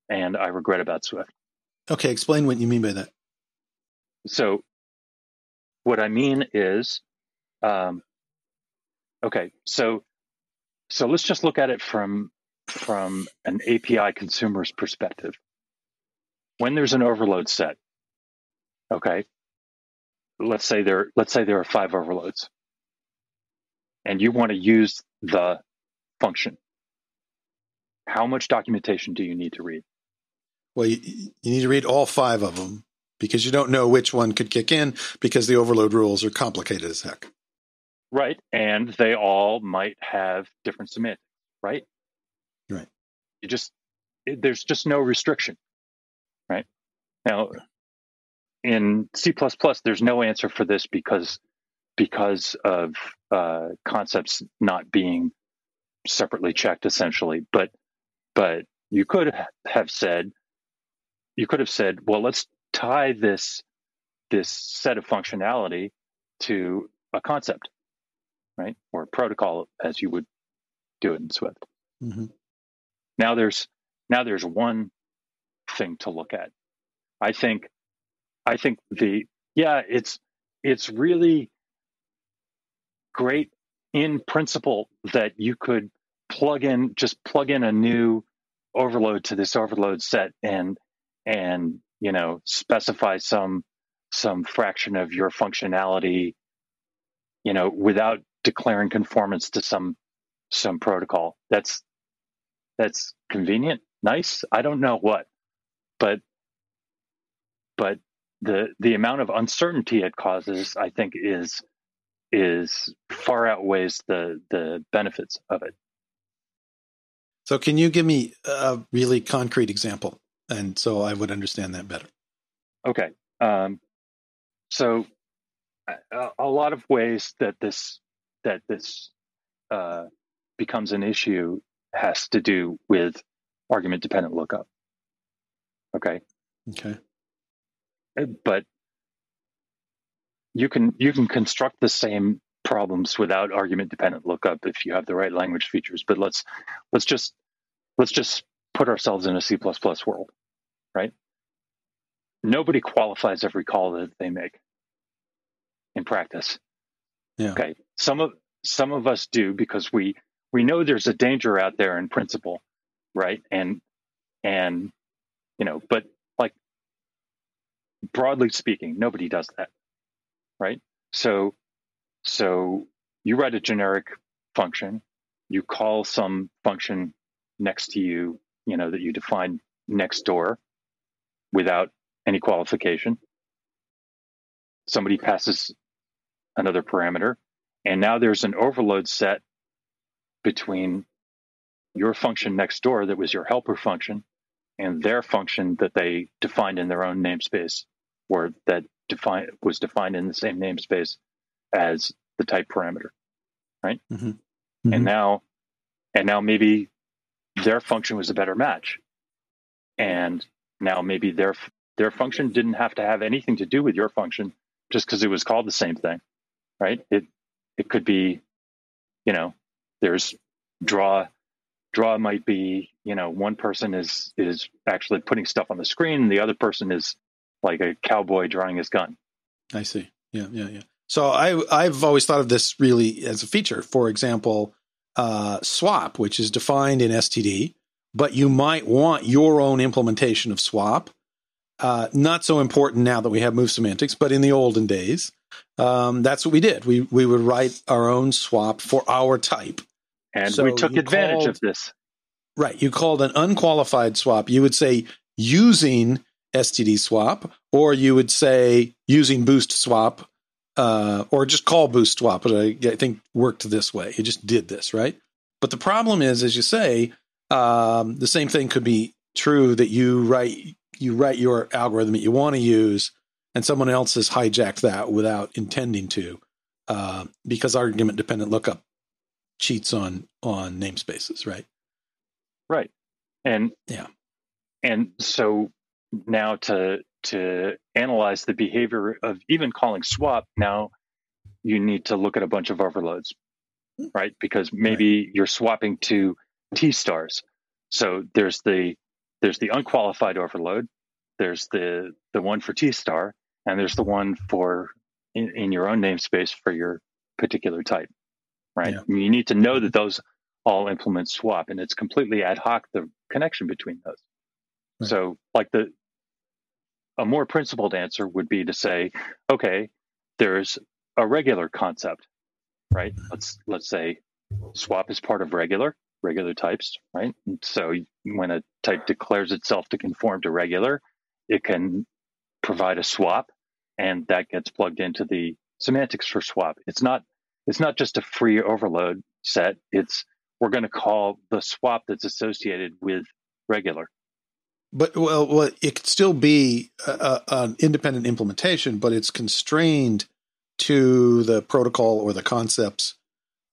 [0.09, 1.31] and I regret about Swift.
[1.89, 3.09] Okay, explain what you mean by that.
[4.25, 4.61] So,
[5.83, 7.01] what I mean is
[7.63, 8.01] um,
[9.23, 10.03] okay, so
[10.89, 12.31] so let's just look at it from
[12.67, 15.33] from an API consumer's perspective.
[16.59, 17.77] When there's an overload set,
[18.91, 19.25] okay,
[20.39, 22.49] let's say there let's say there are five overloads,
[24.07, 25.59] and you want to use the
[26.19, 26.57] function.
[28.07, 29.83] How much documentation do you need to read?
[30.75, 30.99] Well, you,
[31.41, 32.85] you need to read all five of them
[33.19, 36.89] because you don't know which one could kick in because the overload rules are complicated
[36.89, 37.27] as heck.
[38.11, 38.39] Right.
[38.53, 41.21] And they all might have different semantics,
[41.61, 41.83] right?
[42.69, 42.87] Right.
[43.41, 43.71] You just,
[44.25, 45.57] it, there's just no restriction,
[46.49, 46.65] right?
[47.25, 47.49] Now,
[48.63, 49.33] in C++,
[49.83, 51.39] there's no answer for this because
[51.97, 52.93] because of
[53.31, 55.31] uh, concepts not being
[56.07, 57.41] separately checked, essentially.
[57.51, 57.71] But
[58.35, 59.33] but you could
[59.65, 60.31] have said
[61.35, 63.61] you could have said, well, let's tie this
[64.29, 65.91] this set of functionality
[66.41, 67.69] to a concept,
[68.57, 70.25] right, or a protocol, as you would
[71.01, 71.65] do it in Swift.
[72.03, 72.25] Mm-hmm.
[73.17, 73.67] Now there's
[74.09, 74.91] now there's one
[75.71, 76.51] thing to look at.
[77.19, 77.67] I think
[78.45, 79.25] I think the
[79.55, 80.19] yeah, it's
[80.63, 81.49] it's really
[83.17, 83.51] great
[83.93, 85.91] in principle that you could
[86.29, 88.23] plug in just plug in a new
[88.75, 90.77] overload to this overload set and
[91.25, 93.63] and you know specify some
[94.13, 96.35] some fraction of your functionality
[97.43, 99.97] you know without declaring conformance to some
[100.51, 101.37] some protocol.
[101.51, 101.83] That's
[102.79, 104.43] that's convenient nice.
[104.51, 105.25] I don't know what
[105.99, 106.19] but
[107.77, 107.99] but
[108.41, 111.61] the the amount of uncertainty it causes i think is
[112.31, 115.75] is far outweighs the the benefits of it.
[117.45, 120.19] So can you give me a really concrete example?
[120.49, 122.07] And so i would understand that better.
[122.87, 123.09] Okay
[123.39, 123.79] um,
[124.69, 125.05] so
[125.87, 127.99] a, a, lot of ways that this
[128.43, 129.11] that this
[129.71, 130.05] uh,
[130.57, 131.59] becomes an issue
[131.93, 133.21] has to do with
[133.69, 134.67] argument dependent lookup.
[135.95, 136.21] Okay?
[136.69, 136.97] Okay.
[138.43, 138.63] But
[140.57, 145.05] you can you can construct the same problems without argument dependent lookup if you have
[145.05, 146.43] the right language features but let's
[146.91, 147.33] let's just
[147.97, 148.43] let's just
[148.73, 149.57] put ourselves in a C++
[150.05, 150.29] world
[150.97, 151.11] right?
[152.43, 154.57] Nobody qualifies every call that they make
[155.95, 156.59] in practice.
[157.37, 157.51] Yeah.
[157.51, 157.75] okay.
[157.97, 158.31] Some of
[158.63, 160.15] some of us do because we
[160.51, 162.61] we know there's a danger out there in principle
[163.13, 163.41] right?
[163.51, 163.79] And
[164.43, 164.91] and
[165.59, 166.03] you know but
[166.39, 166.53] like
[168.13, 169.69] broadly speaking, nobody does that,
[170.59, 170.81] right?
[171.13, 171.55] So,
[172.23, 172.87] so
[173.23, 174.07] you write a generic
[174.55, 175.01] function,
[175.49, 177.13] you call some function
[177.59, 180.59] next to you, you know, that you define next door
[181.53, 181.89] without
[182.27, 183.17] any qualification.
[184.87, 185.73] Somebody passes
[186.55, 187.35] another parameter,
[187.85, 189.41] and now there's an overload set
[190.43, 191.05] between
[191.93, 194.23] your function next door that was your helper function
[194.79, 197.85] and their function that they defined in their own namespace
[198.29, 201.17] or that define, was defined in the same namespace
[201.73, 203.09] as the type parameter
[203.83, 204.29] right mm-hmm.
[204.29, 204.93] Mm-hmm.
[204.93, 205.41] and now
[206.13, 206.89] and now maybe
[207.63, 208.99] their function was a better match
[209.97, 210.45] and
[210.79, 211.55] now maybe their
[211.97, 214.53] their function didn't have to have anything to do with your function
[214.91, 216.19] just because it was called the same thing
[216.79, 217.25] right it
[217.77, 218.39] it could be
[219.25, 219.53] you know
[220.01, 220.35] there's
[220.83, 221.27] draw
[221.93, 226.29] draw might be you know one person is is actually putting stuff on the screen
[226.29, 227.15] the other person is
[227.63, 229.17] like a cowboy drawing his gun.
[229.73, 230.09] I see.
[230.31, 230.81] Yeah yeah yeah.
[231.07, 233.81] So i i've always thought of this really as a feature.
[233.81, 234.73] For example
[235.15, 237.73] uh, swap which is defined in std
[238.13, 241.09] but you might want your own implementation of swap.
[241.79, 245.31] Uh, not so important now that we have move semantics but in the olden days
[245.77, 246.85] um, that's what we did.
[246.85, 249.81] We we would write our own swap for our type.
[250.33, 251.93] And so we took advantage called, of this.
[252.55, 252.79] Right.
[252.81, 254.49] You called an unqualified swap.
[254.49, 255.05] You would say
[255.35, 256.23] using
[256.57, 260.29] STD swap, or you would say using boost swap,
[260.75, 264.13] uh, or just call boost swap, But I, I, think worked this way.
[264.17, 265.17] It just did this, right?
[265.59, 267.13] But the problem is, as you say,
[267.49, 270.57] um, the same thing could be true that you write
[270.99, 273.11] you write your algorithm that you want to use,
[273.55, 276.39] and someone else has hijacked that without intending to,
[276.87, 278.83] uh, because argument dependent lookup
[279.59, 281.65] cheats on on namespaces, right?
[282.69, 282.91] Right.
[283.45, 284.07] And yeah.
[284.83, 285.71] And so
[286.11, 290.91] now to to analyze the behavior of even calling swap, now
[291.63, 293.33] you need to look at a bunch of overloads,
[294.13, 294.33] right?
[294.39, 295.31] Because maybe right.
[295.33, 296.35] you're swapping to
[296.75, 297.41] T stars.
[297.89, 298.95] So there's the
[299.41, 300.87] there's the unqualified overload,
[301.39, 303.33] there's the the one for T star,
[303.65, 304.89] and there's the one for
[305.35, 307.01] in, in your own namespace for your
[307.37, 308.09] particular type
[308.77, 308.93] right?
[308.93, 309.01] Yeah.
[309.07, 310.21] You need to know that those
[310.63, 314.21] all implement swap, and it's completely ad hoc the connection between those.
[315.01, 315.09] Right.
[315.09, 315.87] So, like the
[317.17, 319.11] a more principled answer would be to say,
[319.51, 319.89] okay,
[320.37, 320.77] there's
[321.17, 322.27] a regular concept,
[322.93, 323.13] right?
[323.31, 324.19] Let's let's say
[324.73, 327.33] swap is part of regular, regular types, right?
[327.45, 327.93] And so
[328.23, 331.01] when a type declares itself to conform to regular,
[331.49, 332.05] it can
[332.61, 333.49] provide a swap,
[333.97, 336.77] and that gets plugged into the semantics for swap.
[336.87, 337.23] It's not
[337.65, 339.75] it's not just a free overload set.
[339.91, 340.23] It's
[340.59, 343.25] we're going to call the swap that's associated with
[343.67, 344.09] regular.
[344.93, 350.25] But well, well, it could still be an independent implementation, but it's constrained
[350.79, 353.15] to the protocol or the concepts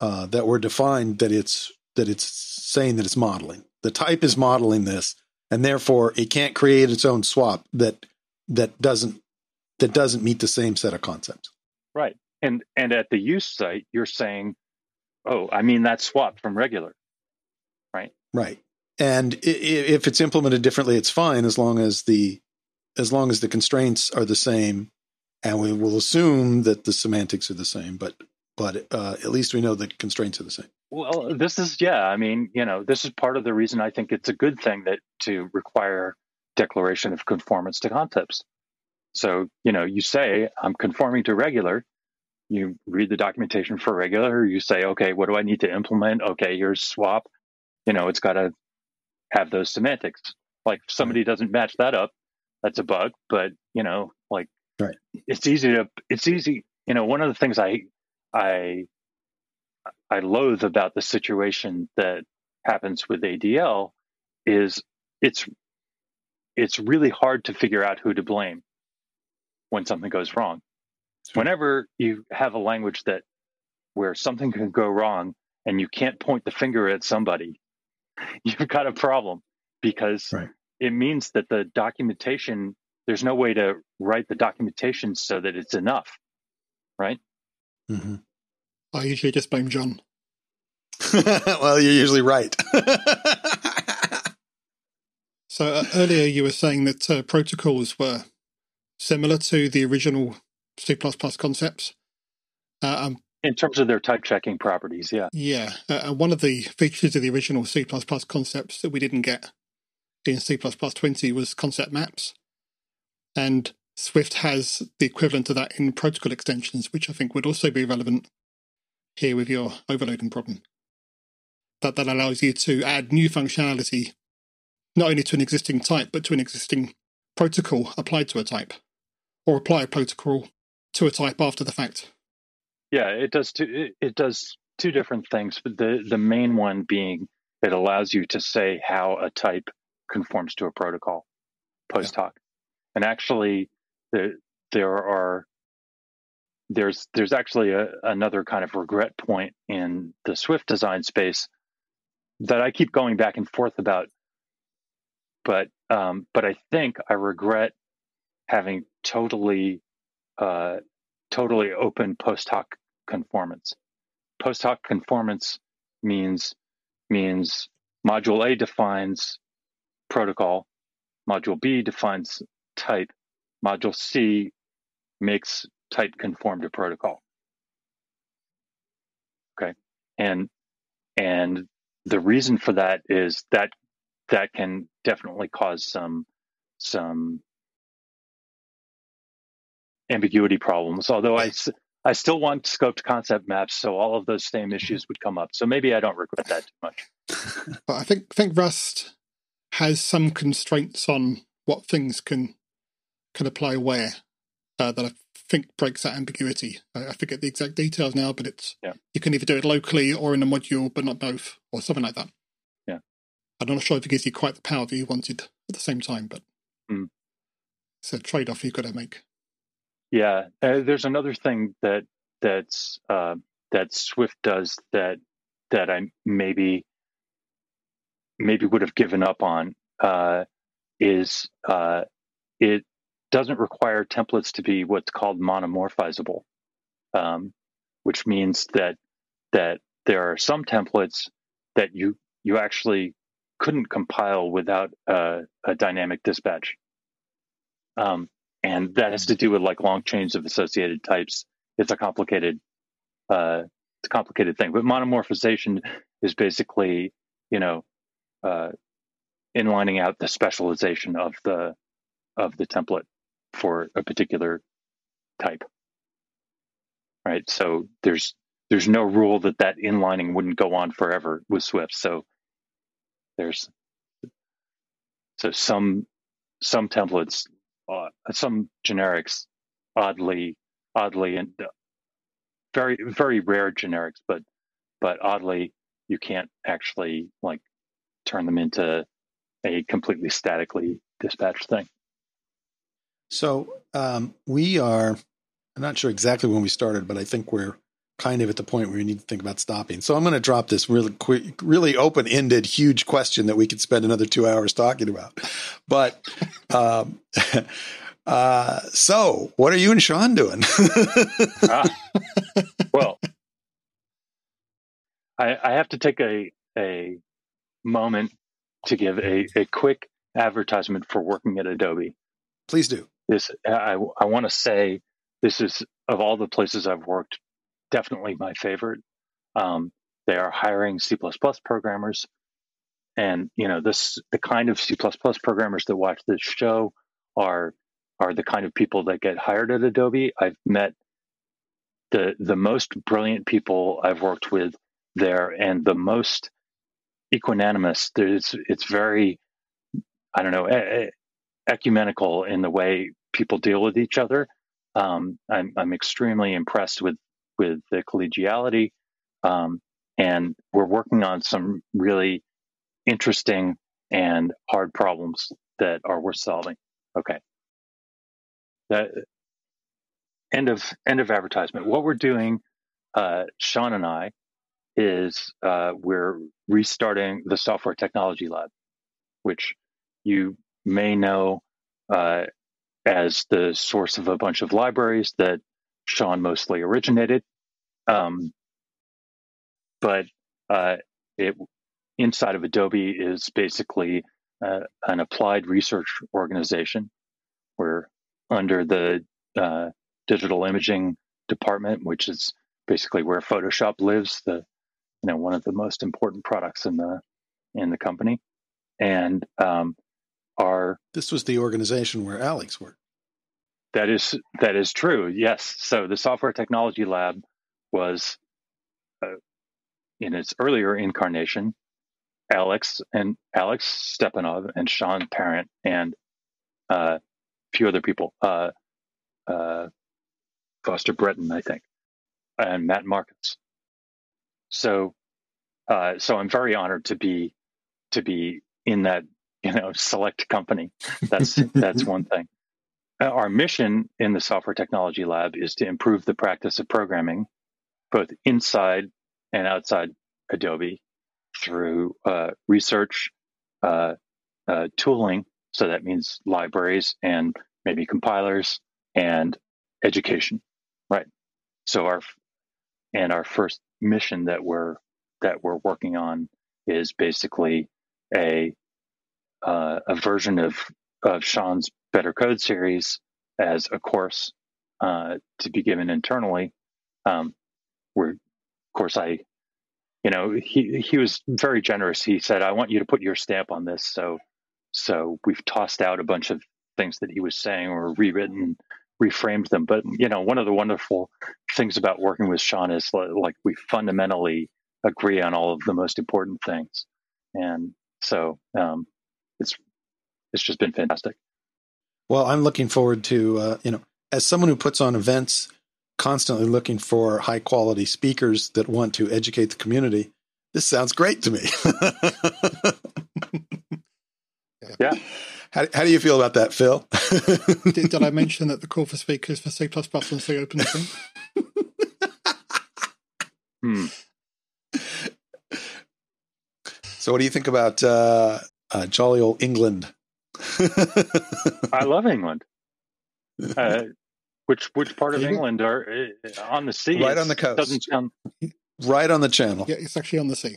[0.00, 1.18] uh, that were defined.
[1.20, 3.64] That it's that it's saying that it's modeling.
[3.82, 5.14] The type is modeling this,
[5.50, 8.06] and therefore it can't create its own swap that
[8.48, 9.22] that doesn't
[9.78, 11.50] that doesn't meet the same set of concepts.
[11.94, 12.16] Right.
[12.42, 14.56] And and at the use site, you're saying,
[15.26, 16.94] oh, I mean that swap from regular.
[17.92, 18.12] Right.
[18.32, 18.58] Right.
[18.98, 22.40] And if it's implemented differently, it's fine as long as the
[22.96, 24.92] as long as the constraints are the same,
[25.42, 27.96] and we will assume that the semantics are the same.
[27.96, 28.14] But
[28.56, 30.68] but uh, at least we know the constraints are the same.
[30.90, 32.04] Well, this is yeah.
[32.04, 34.60] I mean, you know, this is part of the reason I think it's a good
[34.60, 36.14] thing that to require
[36.54, 38.42] declaration of conformance to concepts.
[39.14, 41.84] So you know, you say I'm conforming to regular.
[42.48, 44.44] You read the documentation for regular.
[44.44, 46.22] You say, okay, what do I need to implement?
[46.22, 47.26] Okay, here's swap.
[47.86, 48.52] You know, it's got to
[49.34, 50.20] have those semantics.
[50.64, 52.10] Like if somebody doesn't match that up,
[52.62, 53.12] that's a bug.
[53.28, 54.48] But you know, like
[54.80, 54.96] right.
[55.26, 56.64] it's easy to it's easy.
[56.86, 57.82] You know, one of the things I
[58.32, 58.84] I
[60.10, 62.24] I loathe about the situation that
[62.64, 63.90] happens with ADL
[64.46, 64.82] is
[65.20, 65.46] it's
[66.56, 68.62] it's really hard to figure out who to blame
[69.70, 70.60] when something goes wrong.
[71.34, 73.22] Whenever you have a language that
[73.94, 75.34] where something can go wrong
[75.66, 77.58] and you can't point the finger at somebody,
[78.44, 79.40] you've got a problem
[79.82, 80.48] because right.
[80.80, 85.74] it means that the documentation there's no way to write the documentation so that it's
[85.74, 86.18] enough
[86.98, 87.18] right
[87.90, 88.16] mm-hmm.
[88.94, 90.00] i usually just blame john
[91.12, 92.56] well you're usually right
[95.48, 98.24] so uh, earlier you were saying that uh, protocols were
[98.98, 100.36] similar to the original
[100.78, 101.94] c++ concepts
[102.82, 105.28] uh, I'm in terms of their type checking properties, yeah.
[105.32, 105.74] Yeah.
[105.88, 109.52] Uh, one of the features of the original C++ concepts that we didn't get
[110.24, 112.32] in C++20 was concept maps.
[113.36, 117.70] And Swift has the equivalent of that in protocol extensions, which I think would also
[117.70, 118.28] be relevant
[119.16, 120.62] here with your overloading problem.
[121.82, 124.14] That, that allows you to add new functionality,
[124.96, 126.94] not only to an existing type, but to an existing
[127.36, 128.72] protocol applied to a type,
[129.44, 130.48] or apply a protocol
[130.94, 132.13] to a type after the fact.
[132.94, 133.88] Yeah, it does two.
[134.00, 135.60] It does two different things.
[135.64, 137.26] But the the main one being
[137.60, 139.68] it allows you to say how a type
[140.08, 141.26] conforms to a protocol
[141.92, 142.40] post hoc, yeah.
[142.94, 143.68] and actually
[144.12, 144.34] there
[144.70, 145.44] there are
[146.70, 151.48] there's there's actually a, another kind of regret point in the Swift design space
[152.40, 154.06] that I keep going back and forth about.
[155.44, 157.72] But um, but I think I regret
[158.46, 159.80] having totally
[160.38, 160.76] uh,
[161.32, 162.76] totally open post hoc
[163.06, 163.74] conformance.
[164.42, 165.58] Post hoc conformance
[166.02, 166.54] means
[167.10, 167.68] means
[168.06, 169.38] module A defines
[170.10, 170.66] protocol,
[171.28, 172.42] module B defines
[172.76, 173.10] type,
[173.64, 174.50] module C
[175.20, 177.22] makes type conform to protocol.
[179.60, 179.72] Okay.
[180.18, 180.48] And
[181.16, 181.66] and
[182.06, 183.70] the reason for that is that
[184.28, 186.26] that can definitely cause some
[186.78, 187.40] some
[190.10, 191.10] ambiguity problems.
[191.10, 191.50] Although I,
[192.04, 195.50] I still want scoped concept maps, so all of those same issues would come up.
[195.52, 197.78] So maybe I don't regret that too much.
[197.86, 199.14] but I think think Rust
[199.74, 202.54] has some constraints on what things can
[203.32, 204.12] can apply where
[204.78, 205.10] uh, that I
[205.48, 206.80] think breaks that ambiguity.
[206.94, 208.92] I, I, forget the exact details now, but it's yeah.
[209.14, 212.04] you can either do it locally or in a module, but not both, or something
[212.04, 212.28] like that.
[212.86, 212.98] Yeah,
[213.60, 215.80] I'm not sure if it gives you quite the power that you wanted at the
[215.80, 216.42] same time, but
[216.90, 217.08] mm.
[218.02, 219.22] it's a trade off you've got to make.
[220.14, 222.04] Yeah, uh, there's another thing that
[222.40, 223.34] that's uh,
[223.72, 225.16] that Swift does that
[225.72, 226.84] that I maybe
[228.38, 230.44] maybe would have given up on uh,
[231.00, 232.02] is uh,
[232.60, 232.84] it
[233.32, 236.42] doesn't require templates to be what's called monomorphizable,
[237.12, 237.52] um,
[238.04, 238.94] which means that
[239.50, 241.28] that there are some templates
[241.74, 243.14] that you you actually
[243.58, 246.76] couldn't compile without a, a dynamic dispatch.
[247.96, 248.28] Um,
[248.64, 251.44] and that has to do with like long chains of associated types.
[251.78, 252.58] It's a complicated,
[253.30, 254.72] uh, it's a complicated thing.
[254.72, 255.82] But monomorphization
[256.22, 257.12] is basically,
[257.50, 257.84] you know,
[258.42, 258.70] uh,
[259.56, 261.74] inlining out the specialization of the
[262.38, 263.04] of the template
[263.52, 264.62] for a particular
[265.42, 265.62] type.
[267.26, 267.48] Right.
[267.50, 268.34] So there's
[268.70, 271.94] there's no rule that that inlining wouldn't go on forever with Swift.
[271.94, 272.24] So
[273.38, 273.68] there's
[275.38, 276.06] so some
[276.62, 277.46] some templates,
[277.88, 279.46] uh, some generics,
[279.96, 280.56] oddly
[280.94, 281.66] oddly and uh,
[282.74, 284.42] very very rare generics, but
[285.00, 285.72] but oddly
[286.08, 287.60] you can't actually like
[288.26, 289.04] turn them into
[289.64, 291.86] a completely statically dispatched thing.
[293.30, 295.16] So um, we are.
[295.76, 297.76] I'm not sure exactly when we started, but I think we're
[298.18, 300.00] kind of at the point where you need to think about stopping.
[300.00, 303.66] So I'm going to drop this really quick, really open ended, huge question that we
[303.66, 305.38] could spend another two hours talking about.
[305.88, 306.24] But
[306.74, 307.20] um,
[308.26, 310.62] uh, so, what are you and Sean doing?
[311.62, 311.96] ah,
[312.92, 313.18] well,
[315.38, 317.18] I, I, have to take a a
[317.84, 318.32] moment
[318.86, 322.14] to give a, a quick advertisement for working at Adobe.
[322.68, 323.08] Please do.
[323.28, 325.00] This I, I want to say
[325.42, 327.38] this is of all the places I've worked,
[327.94, 329.00] definitely my favorite.
[329.54, 329.92] Um,
[330.26, 331.16] they are hiring C++
[331.64, 332.26] programmers,
[333.16, 334.96] and you know this the kind of C++
[335.44, 336.92] programmers that watch this show
[337.36, 337.72] are
[338.18, 340.32] are the kind of people that get hired at Adobe.
[340.40, 340.92] I've met
[342.10, 344.74] the the most brilliant people I've worked with
[345.14, 346.50] there, and the most
[347.32, 348.10] equanimous.
[348.16, 349.38] There's it's very
[350.36, 350.66] I don't know
[351.70, 354.48] ecumenical in the way people deal with each other.
[354.96, 357.16] Um, I'm, I'm extremely impressed with
[357.58, 358.90] with the collegiality,
[359.42, 359.80] um,
[360.18, 362.42] and we're working on some really
[363.06, 363.76] interesting
[364.10, 366.76] and hard problems that are worth solving.
[367.18, 367.38] Okay.
[368.90, 369.10] That
[370.52, 371.86] end of end of advertisement.
[371.86, 372.60] What we're doing,
[373.14, 374.30] uh, Sean and I,
[374.96, 376.38] is uh, we're
[376.68, 378.70] restarting the software technology lab,
[379.42, 379.74] which
[380.22, 381.60] you may know
[382.12, 382.44] uh,
[383.04, 385.60] as the source of a bunch of libraries that
[386.06, 387.42] Sean mostly originated.
[388.06, 388.52] Um,
[390.00, 390.26] but
[390.68, 390.96] uh,
[391.38, 391.56] it
[392.18, 394.22] inside of Adobe is basically
[394.64, 397.10] uh, an applied research organization.
[397.78, 398.04] We're
[398.50, 399.24] under the
[399.58, 399.90] uh,
[400.26, 401.16] digital imaging
[401.48, 402.52] department, which is
[402.86, 404.64] basically where Photoshop lives, the
[405.22, 407.20] you know one of the most important products in the
[407.74, 408.38] in the company.
[409.00, 409.96] And um,
[410.58, 412.98] are this was the organization where Alex worked.
[413.94, 415.28] That is that is true.
[415.28, 415.76] Yes.
[415.78, 417.42] So the software technology lab
[417.92, 418.36] was
[419.22, 419.36] uh,
[420.20, 421.74] in its earlier incarnation,
[422.52, 426.14] Alex and Alex Stepanov and Sean Parent and
[426.90, 428.70] uh, a few other people, uh,
[429.46, 429.86] uh,
[430.84, 431.82] Foster Brereton, I think,
[432.58, 433.56] and Matt Marcus.
[434.70, 435.14] So,
[435.88, 437.54] uh, so I'm very honored to be
[438.10, 439.22] to be in that
[439.62, 440.90] you know select company.
[441.22, 442.48] That's that's one thing.
[443.22, 447.46] Uh, our mission in the software technology lab is to improve the practice of programming,
[448.10, 449.04] both inside
[449.52, 450.10] and outside
[450.52, 451.00] Adobe,
[451.62, 453.30] through uh, research,
[453.82, 454.14] uh,
[454.68, 455.44] uh, tooling.
[455.72, 457.54] So that means libraries and
[457.84, 458.80] maybe compilers
[459.14, 459.56] and
[460.04, 460.60] education,
[461.10, 461.26] right?
[461.86, 462.20] So our
[463.12, 464.96] and our first mission that we're
[465.42, 466.48] that we're working on
[466.86, 467.88] is basically
[468.36, 468.74] a
[469.64, 470.76] uh, a version of
[471.24, 473.20] of Sean's Better Code series
[473.60, 474.52] as a course
[475.00, 476.72] uh, to be given internally.
[477.26, 477.54] Um,
[478.14, 478.38] where, of
[478.96, 479.40] course, I,
[480.22, 482.22] you know, he he was very generous.
[482.22, 484.38] He said, "I want you to put your stamp on this." So,
[484.92, 486.62] so we've tossed out a bunch of
[486.96, 488.76] things that he was saying or rewritten,
[489.22, 489.84] reframed them.
[489.84, 491.30] But you know, one of the wonderful
[491.76, 494.70] things about working with Sean is like we fundamentally
[495.04, 497.06] agree on all of the most important things,
[497.54, 499.06] and so um,
[499.60, 499.74] it's
[500.54, 501.36] it's just been fantastic.
[502.30, 504.00] Well, I'm looking forward to uh, you know,
[504.32, 505.68] as someone who puts on events,
[506.16, 510.30] constantly looking for high quality speakers that want to educate the community.
[510.72, 511.60] This sounds great to me.
[514.98, 515.12] yeah.
[515.70, 517.06] How, how do you feel about that, Phil?
[517.92, 521.06] did, did, I mention that the call for speakers for C++ on Sea open soon?
[523.82, 524.06] hmm.
[527.18, 528.60] So, what do you think about uh,
[528.92, 530.13] uh, jolly old England?
[531.92, 532.64] I love England.
[533.76, 534.02] Uh,
[534.66, 536.04] which which part of England are
[536.44, 537.22] uh, on the sea?
[537.22, 537.76] Right on the coast.
[537.76, 538.32] Doesn't sound
[539.06, 539.84] right on the channel.
[539.88, 540.76] Yeah, it's actually on the sea.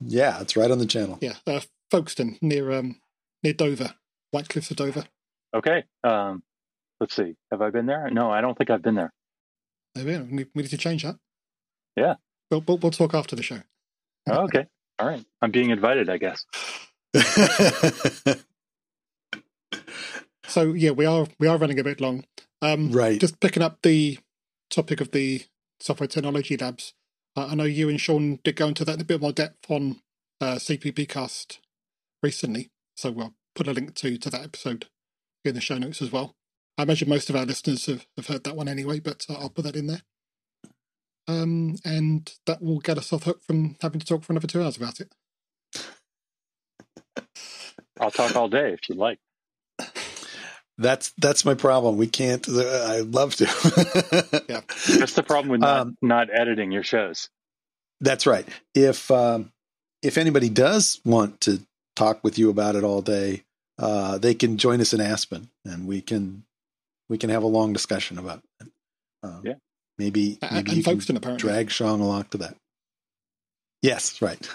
[0.00, 1.18] Yeah, it's right on the channel.
[1.20, 3.00] Yeah, uh, Folkestone near um,
[3.42, 3.96] near Dover,
[4.30, 5.04] White Cliffs of Dover.
[5.54, 5.84] Okay.
[6.02, 6.42] Um,
[7.00, 7.36] let's see.
[7.50, 8.08] Have I been there?
[8.10, 9.12] No, I don't think I've been there.
[9.94, 10.46] Maybe we.
[10.54, 11.16] We need to change that.
[11.96, 12.14] Yeah.
[12.50, 13.60] We'll, we'll, we'll talk after the show.
[14.28, 14.66] Oh, okay.
[14.98, 15.24] All right.
[15.42, 16.44] I'm being invited, I guess.
[20.54, 22.24] so yeah, we are we are running a bit long.
[22.62, 23.20] Um, right.
[23.20, 24.20] Just picking up the
[24.70, 25.42] topic of the
[25.80, 26.94] software technology labs.
[27.36, 29.68] Uh, I know you and Sean did go into that in a bit more depth
[29.68, 30.00] on
[30.40, 31.58] uh, CppCast
[32.22, 34.86] recently, so we'll put a link to to that episode
[35.44, 36.36] in the show notes as well.
[36.78, 39.50] I imagine most of our listeners have, have heard that one anyway, but uh, I'll
[39.50, 40.02] put that in there.
[41.26, 44.62] Um, and that will get us off hook from having to talk for another two
[44.62, 45.12] hours about it.
[47.98, 49.18] I'll talk all day if you like.
[50.78, 51.96] That's that's my problem.
[51.98, 52.46] We can't.
[52.48, 53.44] Uh, I'd love to.
[54.48, 54.60] Yeah.
[54.98, 57.28] That's the problem with not, Um, not editing your shows.
[58.00, 58.46] That's right.
[58.74, 59.52] If um,
[60.02, 61.60] if anybody does want to
[61.96, 63.44] talk with you about it all day,
[63.78, 66.44] uh, they can join us in Aspen, and we can
[67.08, 68.68] we can have a long discussion about it.
[69.22, 69.54] Um, Yeah.
[69.96, 71.48] Maybe maybe and you can apparently.
[71.48, 72.56] drag Sean along to that.
[73.80, 74.40] Yes, right.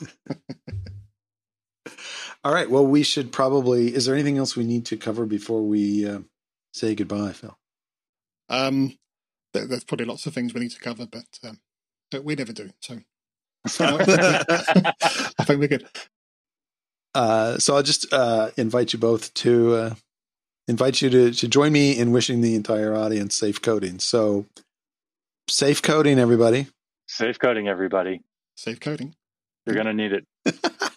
[2.43, 2.69] all right.
[2.69, 3.93] Well, we should probably.
[3.93, 6.19] Is there anything else we need to cover before we uh,
[6.73, 7.57] say goodbye, Phil?
[8.49, 8.97] Um,
[9.53, 11.59] there, there's probably lots of things we need to cover, but, um,
[12.11, 12.71] but we never do.
[12.81, 12.99] So
[13.65, 15.87] I think we're good.
[17.13, 19.95] Uh, so I'll just uh, invite you both to uh,
[20.67, 23.99] invite you to, to join me in wishing the entire audience safe coding.
[23.99, 24.45] So
[25.49, 26.67] safe coding, everybody.
[27.07, 28.21] Safe coding, everybody.
[28.55, 29.15] Safe coding.
[29.65, 30.25] You're going to need it.